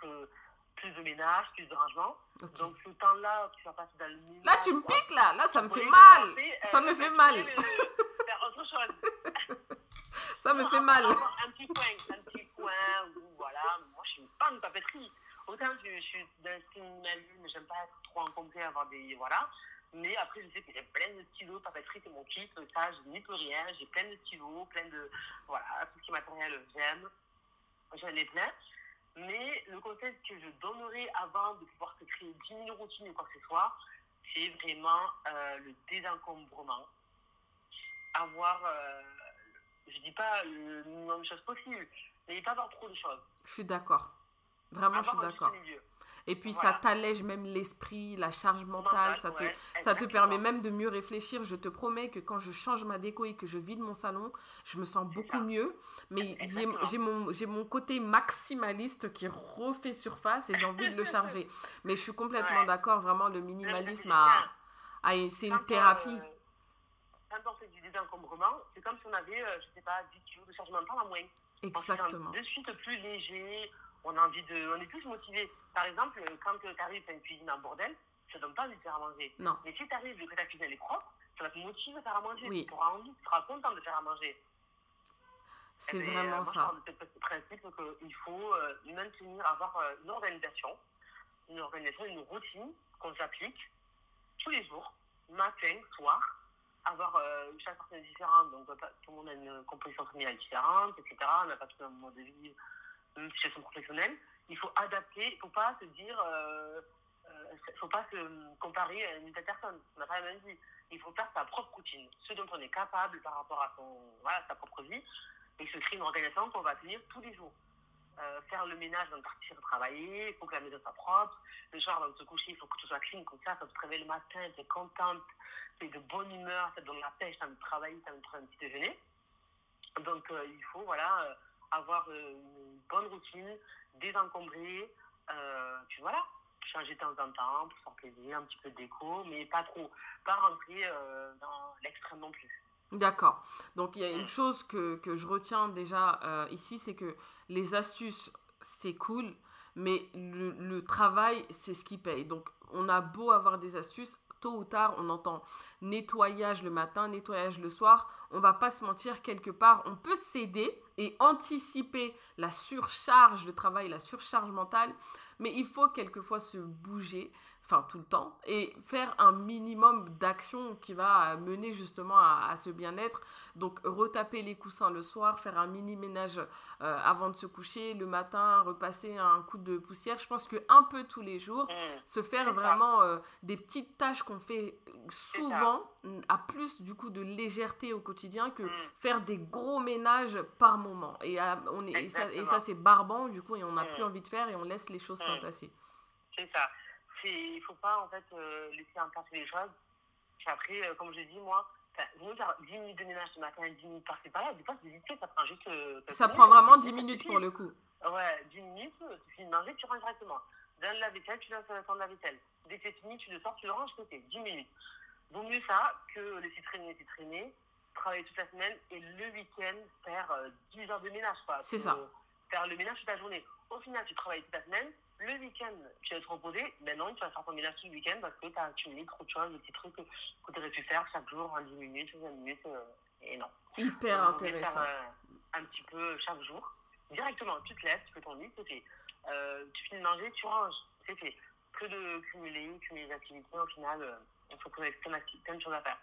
[0.00, 0.28] que
[0.76, 2.16] plus de ménage, plus de rangement.
[2.40, 2.54] Ok.
[2.54, 4.44] Donc ce temps-là, tu vas passer dans le ménage.
[4.46, 5.34] Là, tu me piques, là.
[5.34, 6.34] Là, ça me fait mal.
[6.70, 7.34] Ça me fait mal.
[7.34, 9.76] faire autre chose.
[10.40, 11.04] Ça me fait mal.
[11.04, 12.72] avoir Un petit coin, un petit coin
[13.16, 15.10] où, voilà, moi je suis une papeterie.
[15.46, 19.14] Autant je, je suis d'un style minimalisme, j'aime pas être trop encombrée, avoir des.
[19.14, 19.48] Voilà.
[19.94, 23.10] Mais après, je sais que j'ai plein de stylos, papeterie, c'est mon kiff, ça, je
[23.10, 25.10] n'y peux rien, j'ai plein de stylos, plein de.
[25.46, 27.08] Voilà, tout ce qui est matériel, j'aime.
[27.96, 28.52] J'en ai plein.
[29.16, 33.12] Mais le conseil que je donnerais avant de pouvoir se créer 10 000 routines ou
[33.14, 33.74] quoi que ce soit,
[34.32, 36.86] c'est vraiment euh, le désencombrement.
[38.14, 39.02] Avoir, euh,
[39.90, 41.86] je dis pas le minimum de choses possible,
[42.28, 43.20] mais pas avoir trop de choses.
[43.44, 44.10] Je suis d'accord.
[44.70, 45.52] Vraiment, je suis d'accord.
[46.26, 49.16] Et puis, ça t'allège même l'esprit, la charge mentale.
[49.16, 51.42] Ça te, ouais, Ça te permet même de mieux réfléchir.
[51.44, 54.30] Je te promets que quand je change ma déco et que je vide mon salon,
[54.64, 55.42] je me sens beaucoup ça.
[55.42, 55.74] mieux.
[56.10, 56.36] Mais
[56.84, 61.48] j'ai mon, mon côté maximaliste qui refait surface et j'ai envie de le charger.
[61.84, 62.66] Mais je suis complètement Ouais.
[62.66, 63.00] d'accord.
[63.00, 64.50] Vraiment, le minimalisme, si a,
[65.04, 66.18] a- c'est une thérapie.
[66.18, 66.34] euh,
[67.98, 70.80] On désencombrement, c'est comme si on avait, euh, je sais pas, 10 kilos de chargement
[70.80, 71.18] mental en moins.
[71.62, 72.30] On se Exactement.
[72.30, 73.70] de suite plus léger,
[74.04, 75.50] on a envie de, on est plus motivé.
[75.74, 77.94] Par exemple, quand tu arrives à une cuisine en bordel,
[78.30, 79.34] ça ne donne pas envie de faire à manger.
[79.38, 79.56] Non.
[79.64, 82.02] Mais si tu arrives que ta cuisine elle est propre, ça va te motiver à
[82.02, 82.48] faire à manger.
[82.48, 82.66] Oui.
[82.66, 84.40] Tu auras envie, tu seras content de faire à manger.
[85.80, 86.64] C'est Eh ben, vraiment euh, moi, Je ça.
[86.66, 87.60] pars de ce principe
[88.00, 90.76] qu'il faut euh, maintenir, avoir euh, une organisation,
[91.48, 93.70] une organisation, une routine qu'on s'applique
[94.38, 94.92] tous les jours,
[95.30, 96.20] matin, soir,
[96.90, 100.36] avoir euh, chaque personne est différente, donc euh, tout le monde a une composition familiale
[100.36, 101.16] différente, etc.
[101.44, 102.52] On n'a pas tout un mode de vie,
[103.16, 104.16] une situation professionnelle.
[104.48, 106.80] Il faut adapter, il ne faut pas se dire, euh,
[107.26, 108.16] euh, faut pas se
[108.58, 109.78] comparer à une telle personne.
[109.96, 110.56] On n'a pas la même vie.
[110.90, 114.00] Il faut faire sa propre routine, ce dont on est capable par rapport à son,
[114.22, 115.02] voilà, sa propre vie,
[115.60, 117.52] et se créer une qu'on va tenir tous les jours.
[118.20, 121.38] Euh, faire le ménage avant de partir travailler, il faut que la maison soit propre.
[121.72, 123.66] Le soir, avant de se coucher, il faut que tout soit clean, comme ça, quand
[123.66, 125.22] tu te réveilles le matin, tu es contente,
[125.78, 128.00] tu es de bonne humeur, ça te donne la pêche, tu as envie de travailler,
[128.02, 128.98] tu as envie de prendre un petit déjeuner.
[130.04, 131.34] Donc, euh, il faut voilà, euh,
[131.70, 133.56] avoir une bonne routine,
[134.00, 134.90] désencombrer,
[135.88, 136.24] puis voilà,
[136.72, 139.62] changer de temps en temps pour faire plaisir, un petit peu de déco, mais pas
[139.62, 139.90] trop,
[140.24, 140.82] pas rentrer
[141.40, 142.62] dans l'extrême non plus.
[142.92, 143.44] D'accord.
[143.76, 144.26] Donc il y a une Mm.
[144.26, 147.16] chose que, que je retiens déjà euh, ici, c'est que
[147.48, 148.30] les astuces,
[148.62, 149.34] c'est cool,
[149.76, 152.24] mais le, le travail, c'est ce qui paye.
[152.24, 155.42] Donc on a beau avoir des astuces, tôt ou tard, on entend
[155.82, 158.08] nettoyage le matin, nettoyage le soir.
[158.30, 163.50] On va pas se mentir, quelque part, on peut s'aider et anticiper la surcharge de
[163.52, 164.94] travail, la surcharge mentale,
[165.38, 167.32] mais il faut quelquefois se bouger,
[167.70, 172.56] enfin tout le temps, et faire un minimum d'action qui va mener justement à, à
[172.56, 173.20] ce bien-être.
[173.56, 176.38] Donc retaper les coussins le soir, faire un mini ménage
[176.80, 180.16] euh, avant de se coucher, le matin repasser un coup de poussière.
[180.16, 181.98] Je pense que un peu tous les jours, Mm.
[182.06, 184.78] se faire vraiment euh, des petites tâches qu'on fait
[185.10, 185.82] souvent
[186.28, 188.70] a plus du coup de légèreté au quotidien que Mm.
[189.00, 191.18] faire des gros ménages par moment.
[191.22, 191.92] Et, à- on est,
[192.32, 193.94] et ça, c'est barbant du coup et on n'a Mm.
[193.94, 195.70] plus envie de faire et on laisse les choses s'entasser.
[196.34, 196.60] C'est ça.
[197.24, 199.70] Il ne faut pas en fait euh, laisser impasser les choses.
[200.38, 202.08] Puis après, euh, comme je dis, moi, faire
[202.60, 204.54] 10 minutes de ménage ce matin, 10 minutes par-ci par-là.
[204.54, 205.66] Des fois, c'est vite fait, ça prend juste.
[205.66, 207.72] euh, Ça prend vraiment ça 10 minutes pour le coup.
[208.08, 208.94] Ouais, 10 minutes,
[209.28, 210.38] tu finis de manger, tu ranges directement.
[210.80, 212.38] Dans le lave-vaisselle, tu lances ton lave-vaisselle.
[212.68, 214.68] Dès que c'est fini, tu le sors, tu le ranges, c'est 10 minutes.
[215.32, 217.52] Vaut mieux ça que laisser traîner, laisser traîner,
[217.96, 221.36] travailler toute la semaine et le week-end faire euh, 10 heures de ménage.
[221.44, 221.58] quoi.
[221.64, 221.98] C'est ça.
[222.50, 223.44] Faire le ménage toute la journée.
[223.70, 224.90] Au final, tu travailles toute la semaine.
[225.20, 226.74] Le week-end, tu vas te reposer.
[226.82, 229.04] Mais non, tu vas faire ton ménage tout le week-end parce que tu as accumulé
[229.06, 231.60] trop de choses, des petits trucs que, que tu aurais pu faire chaque jour en
[231.60, 232.66] 10 minutes, 20 minutes.
[232.66, 232.84] euh,
[233.22, 233.48] et non.
[233.76, 234.72] Hyper Donc, intéressant.
[234.74, 236.72] faire, euh, un petit peu chaque jour.
[237.10, 238.82] Directement, tu te lèves, tu fais ton lit, c'est fait.
[239.28, 240.74] Euh, tu finis de manger, tu ranges,
[241.06, 241.34] c'est fait.
[241.72, 244.16] Que de cumuler, cumuler les activités, au final, euh,
[244.50, 245.18] il faut qu'on ait plein
[245.54, 245.98] de choses à faire.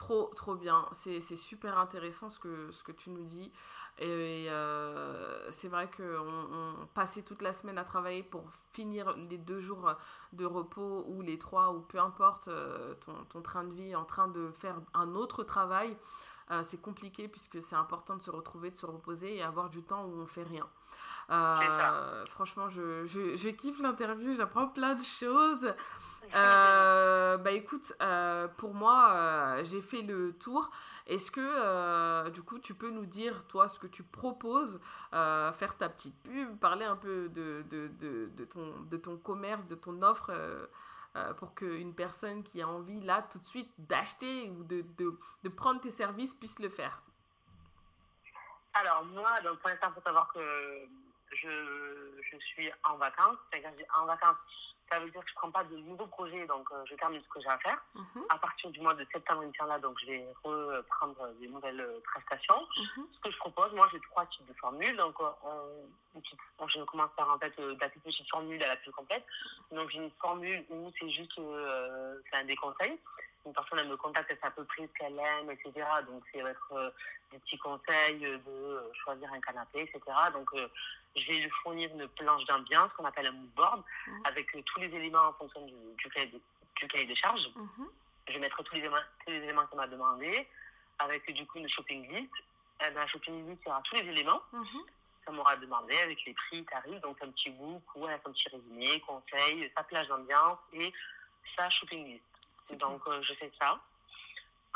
[0.00, 0.88] Trop, trop bien.
[0.94, 3.52] C'est super intéressant ce que, ce que tu nous dis.
[3.98, 9.36] Et euh, c'est vrai qu'on on passait toute la semaine à travailler pour finir les
[9.36, 9.94] deux jours
[10.32, 14.06] de repos ou les trois ou peu importe euh, ton, ton train de vie en
[14.06, 15.94] train de faire un autre travail.
[16.50, 19.82] Euh, c'est compliqué puisque c'est important de se retrouver, de se reposer et avoir du
[19.82, 20.66] temps où on fait rien.
[21.30, 25.74] Euh, franchement, je, je, je kiffe l'interview, j'apprends plein de choses.
[26.34, 30.70] Euh, bah écoute, euh, pour moi, euh, j'ai fait le tour.
[31.06, 34.80] Est-ce que du coup, tu peux nous dire, toi, ce que tu proposes,
[35.12, 37.90] faire ta petite pub, parler un peu de, de,
[38.36, 40.30] de, ton, de ton commerce, de ton offre,
[41.16, 45.18] euh, pour qu'une personne qui a envie là tout de suite d'acheter ou de, de,
[45.42, 47.02] de, prendre tes services puisse le faire?
[48.74, 50.88] Alors moi, donc pour l'instant, il faut savoir que
[51.32, 53.38] je, je suis en vacances.
[53.98, 54.36] En vacances,
[54.90, 57.22] ça veut dire que je ne prends pas de nouveaux projets, donc euh, je termine
[57.22, 57.80] ce que j'ai à faire.
[57.94, 58.24] Mhm.
[58.28, 62.66] À partir du mois de septembre, là, donc je vais reprendre des nouvelles euh, prestations.
[62.76, 63.06] Mhm.
[63.12, 64.96] Ce que je propose, moi, j'ai trois types de formules.
[64.96, 65.30] Donc, euh,
[66.58, 69.24] on, je commence par en fait la toute petite formule à la plus complète.
[69.70, 71.40] Donc, j'ai une formule où c'est juste
[72.30, 72.98] c'est un des conseils.
[73.46, 75.72] Une personne elle me contacte, elle sait à peu près ce qu'elle aime, etc.
[76.06, 76.94] Donc, c'est être
[77.32, 80.00] des petits conseils de choisir un canapé, etc.
[80.32, 80.50] Donc,
[81.16, 83.82] je vais lui fournir une planche d'ambiance qu'on appelle un mood board
[84.24, 86.40] avec euh, tous les éléments en fonction du, du, cahier, de,
[86.76, 87.48] du cahier de charge.
[87.56, 87.88] Mhm.
[88.28, 90.46] Je vais mettre tous les éléments, tous les éléments qu'on m'a demandé
[90.98, 92.30] avec du coup une shopping list.
[92.84, 94.82] Euh, la shopping list, il y aura tous les éléments Mhm.
[95.26, 99.00] qu'on m'aura demandé avec les prix, tarifs, donc un petit book ou un petit résumé,
[99.00, 100.92] conseil, sa plage d'ambiance et
[101.56, 102.24] sa shopping list.
[102.72, 103.78] Donc, euh, je fais ça.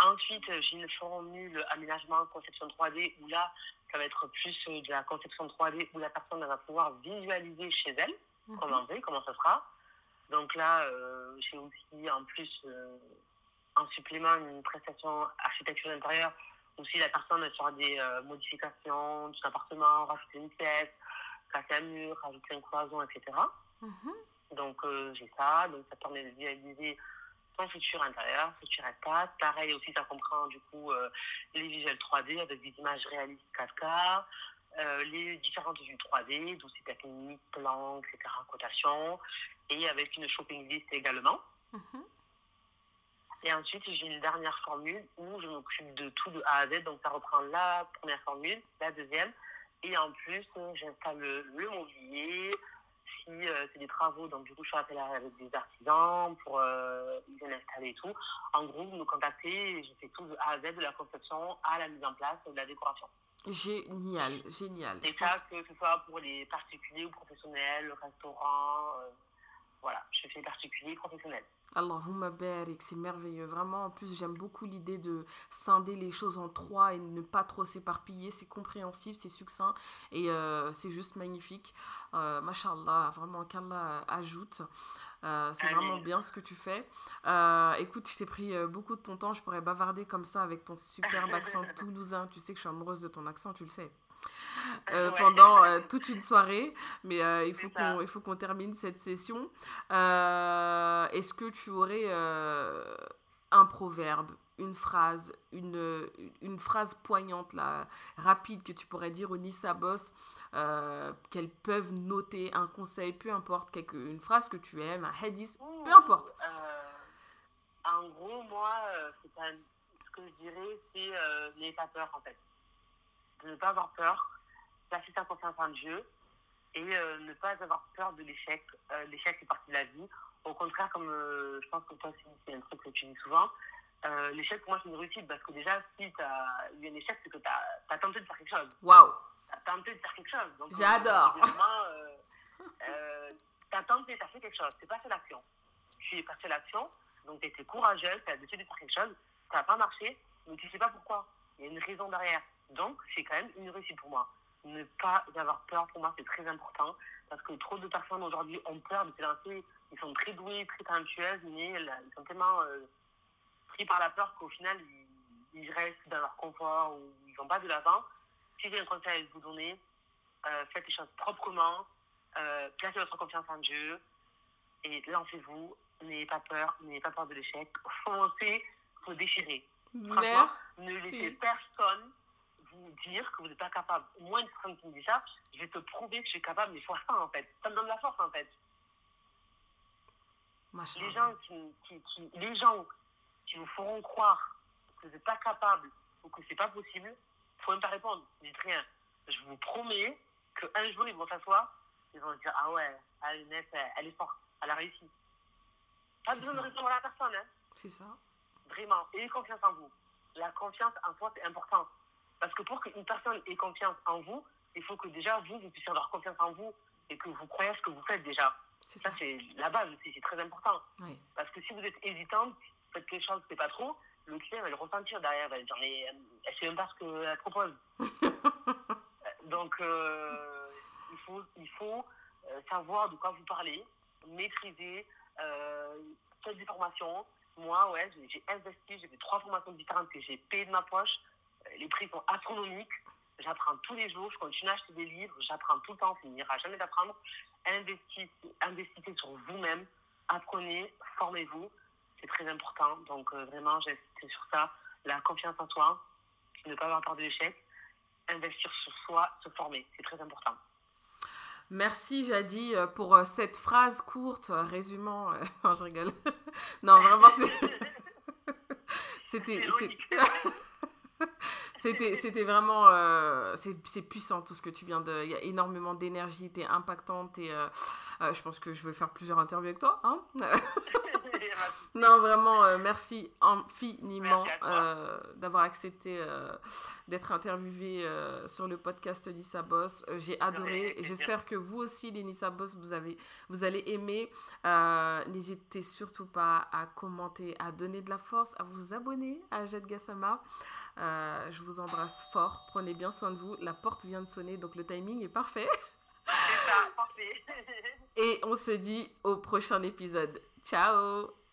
[0.02, 3.52] Ensuite, euh, j'ai une formule aménagement, conception 3D, où là,
[3.92, 7.70] ça va être plus euh, de la conception 3D, où la personne va pouvoir visualiser
[7.70, 8.14] chez elle
[8.46, 8.58] Mhm.
[8.58, 9.64] comment c'est, comment ça sera.
[10.30, 12.96] Donc là, euh, j'ai aussi en plus, euh,
[13.76, 16.32] en supplément, une prestation architecture intérieure,
[16.76, 20.90] où si la personne fera des euh, modifications de son appartement, rajouter une pièce,
[21.52, 23.22] casser un mur, rajouter un cloison, etc.
[23.80, 24.12] Mhm.
[24.52, 24.76] Donc
[25.14, 26.98] j'ai ça, donc ça permet de visualiser
[27.56, 29.28] son futur intérieur, futur espace.
[29.38, 31.08] Pareil aussi, ça comprend du coup euh,
[31.54, 34.24] les visuels 3D avec des images réalistes 4K,
[34.78, 38.18] euh, les différentes vues 3D, d'où c'est technique, plan, etc.,
[38.50, 39.18] cotation,
[39.70, 41.40] et avec une shopping list également.
[41.72, 42.04] Mhm.
[43.44, 46.82] Et ensuite, j'ai une dernière formule où je m'occupe de tout de A à Z.
[46.84, 49.30] Donc, ça reprend la première formule, la deuxième.
[49.82, 50.42] Et en plus,
[50.74, 52.54] j'installe le, le mobilier.
[53.28, 56.58] Euh, c'est des travaux, donc du coup, je fais appel à- avec des artisans pour
[56.60, 58.12] euh, viennent installer et tout.
[58.52, 60.92] En gros, vous me contactez et je fais tout de A à Z, de la
[60.92, 63.06] conception à la mise en place de la décoration.
[63.46, 64.98] Génial, génial.
[65.04, 69.10] Et ça, que ce soit pour les particuliers ou professionnels, le restaurant, euh,
[69.84, 71.44] voilà, je fais particulier professionnel.
[71.74, 73.44] Allahumma barik, c'est merveilleux.
[73.44, 77.44] Vraiment, en plus, j'aime beaucoup l'idée de scinder les choses en trois et ne pas
[77.44, 78.30] trop s'éparpiller.
[78.30, 79.74] C'est compréhensif, c'est succinct
[80.10, 81.74] et euh, c'est juste magnifique.
[82.14, 84.62] Euh, Mashallah, vraiment qu'Allah ajoute.
[85.24, 86.86] Euh, c'est vraiment bien ce que tu fais.
[87.26, 89.34] Euh, écoute, je t'ai pris beaucoup de ton temps.
[89.34, 92.26] Je pourrais bavarder comme ça avec ton superbe accent toulousain.
[92.28, 93.90] Tu sais que je suis amoureuse de ton accent, tu le sais.
[94.92, 95.16] Euh, Ouais.
[95.18, 96.72] pendant euh, toute une soirée,
[97.04, 99.48] mais euh, il faut qu'on il faut qu'on termine cette session.
[99.90, 102.10] Est-ce que tu aurais
[103.50, 106.08] un proverbe, une phrase, une,
[106.42, 110.10] une phrase poignante, là, rapide, que tu pourrais dire aux Nissa Boss
[111.30, 115.58] qu'elles peuvent noter, un conseil, peu importe, quelque, une phrase que tu aimes, un hadith,
[115.84, 116.34] peu importe.
[117.84, 119.56] En gros, moi, euh, c'est un-
[120.06, 122.36] ce que je dirais, c'est euh, n'ayez pas peur, en fait.
[123.44, 124.30] De ne pas avoir peur,
[124.90, 126.04] placer sa confiance en Dieu
[126.74, 128.62] et euh, ne pas avoir peur de l'échec.
[128.92, 130.08] Euh, l'échec fait partie de la vie.
[130.44, 133.16] Au contraire, comme euh, je pense que toi aussi, c'est un truc que tu dis
[133.22, 133.48] souvent,
[134.04, 136.94] euh, l'échec, pour moi, c'est une réussite parce que déjà, si tu as eu un
[136.94, 137.48] échec, c'est que tu
[137.88, 138.68] as, tenté de faire quelque chose.
[138.82, 139.12] Waouh!
[139.48, 140.78] Tu as tenté de faire quelque chose.
[140.78, 141.36] J'adore.
[141.42, 142.08] euh,
[142.88, 143.30] euh,
[143.70, 144.72] tu as tenté, tu as fait quelque chose.
[144.78, 145.40] Tu pas fait l'action.
[146.00, 146.90] Tu es passé l'action,
[147.26, 149.14] donc tu étais courageuse, tu as décidé de faire quelque chose.
[149.50, 151.26] Ça n'a pas marché, mais tu sais pas pourquoi.
[151.58, 152.42] Il y a une raison derrière.
[152.70, 154.28] Donc, c'est quand même une réussite pour moi.
[154.64, 156.94] Ne pas avoir peur, pour moi, c'est très important.
[157.28, 159.64] Parce que trop de personnes aujourd'hui ont peur de se lancer.
[159.92, 162.80] Ils sont très doués, très talentueuses, mais ils sont tellement euh,
[163.68, 167.46] pris par la peur qu'au final, ils, ils restent dans leur confort ou ils vont
[167.46, 168.02] pas de l'avant.
[168.60, 169.78] Si j'ai un conseil à vous donner,
[170.46, 171.86] euh, faites les choses proprement,
[172.36, 174.00] euh, placez votre confiance en Dieu
[174.84, 175.76] et lancez-vous.
[176.02, 177.68] N'ayez pas peur, n'ayez pas peur de l'échec.
[178.04, 178.64] Foncez,
[179.04, 179.64] faut déchirer.
[180.06, 182.10] Franchement, ne laissez personne
[182.74, 184.04] vous dire que vous n'êtes pas capable.
[184.20, 185.22] Moi, une personne qui me dit ça,
[185.54, 187.48] je vais te prouver que je suis capable, mais fois 100 en fait.
[187.62, 188.48] Ça me donne la force en fait.
[191.00, 192.84] Les gens qui, qui, qui- les gens
[193.46, 194.56] qui vous feront croire
[195.00, 195.88] que vous n'êtes pas capable
[196.24, 197.14] ou que c'est pas possible,
[197.58, 198.24] il faut même pas répondre.
[198.42, 198.84] Dites rien.
[199.28, 200.18] Je vous promets
[200.56, 201.72] qu'un jour, ils vont s'asseoir,
[202.12, 202.96] ils vont se dire Ah ouais,
[203.30, 203.52] elle,
[204.06, 205.08] est forte, elle a réussi.
[206.24, 206.64] Pas besoin de ça.
[206.64, 207.44] répondre à la personne, hein.
[207.76, 208.04] C'est ça.
[208.68, 209.90] Vraiment, ayez confiance en vous.
[210.36, 211.86] La confiance en soi, c'est important.
[212.44, 214.44] Parce que pour qu'une personne ait confiance en vous,
[214.76, 216.74] il faut que déjà vous, vous puissiez avoir confiance en vous
[217.08, 218.54] et que vous croyez à ce que vous faites déjà.
[218.90, 219.16] C'est Ça, ça.
[219.18, 220.78] c'est la base aussi, c'est très important.
[221.00, 221.16] Oui.
[221.34, 222.52] Parce que si vous êtes hésitante,
[222.92, 226.06] faites quelque chose, c'est pas trop, le client va le ressentir derrière, va dire, mais
[226.06, 226.12] euh,
[226.44, 227.74] elle sait même pas ce qu'elle propose.
[229.46, 230.66] Donc, euh,
[231.12, 232.04] il faut, il faut
[232.50, 233.82] euh, savoir de quoi vous parlez,
[234.26, 235.06] maîtriser,
[236.44, 237.24] faites des formations.
[237.56, 241.18] Moi, ouais, j'ai investi, j'ai fait trois formations différentes que j'ai payées de ma poche.
[241.78, 242.92] Les prix sont astronomiques.
[243.40, 246.14] J'apprends tous les jours, je continue à acheter des livres, j'apprends tout le temps, on
[246.16, 247.16] finira jamais d'apprendre.
[247.66, 249.84] Investissez, investissez sur vous-même,
[250.28, 251.68] apprenez, formez-vous,
[252.20, 252.96] c'est très important.
[253.08, 254.72] Donc vraiment, j'ai insisté sur ça.
[255.04, 256.00] La confiance en soi,
[256.66, 257.56] ne pas avoir peur de l'échec,
[258.28, 260.54] investir sur soi, se former, c'est très important.
[261.70, 265.32] Merci Jadi euh, pour euh, cette phrase courte euh, résumant.
[265.64, 266.10] Non, je rigole.
[266.82, 267.28] non, vraiment,
[269.24, 269.60] c'était.
[271.92, 272.86] C'était, vraiment.
[273.56, 275.24] c'est, puissant tout ce que tu viens de.
[275.24, 277.50] Il y a énormément d'énergie, t'es impactante et
[278.20, 280.00] je pense que je vais faire plusieurs interviews avec toi.
[280.04, 280.20] Hein
[281.94, 286.52] non, vraiment, euh, merci infiniment euh, d'avoir accepté euh,
[287.06, 288.04] d'être interviewé
[288.46, 290.04] sur le podcast Nissa Boss.
[290.16, 290.96] J'ai adoré.
[291.00, 293.16] J'espère que vous aussi, les Nissa Boss, vous, avez,
[293.48, 294.28] vous allez aimer.
[295.28, 299.86] N'hésitez surtout pas à commenter, à donner de la force, à vous abonner à Jet
[299.86, 300.42] Gassama.
[300.96, 302.66] je vous embrasse fort.
[302.70, 303.56] Prenez bien soin de vous.
[303.60, 305.68] La porte vient de sonner, donc le timing est parfait.
[306.26, 307.44] C'est ça, parfait.
[308.16, 310.40] Et on se dit au prochain épisode.
[310.64, 311.43] Ciao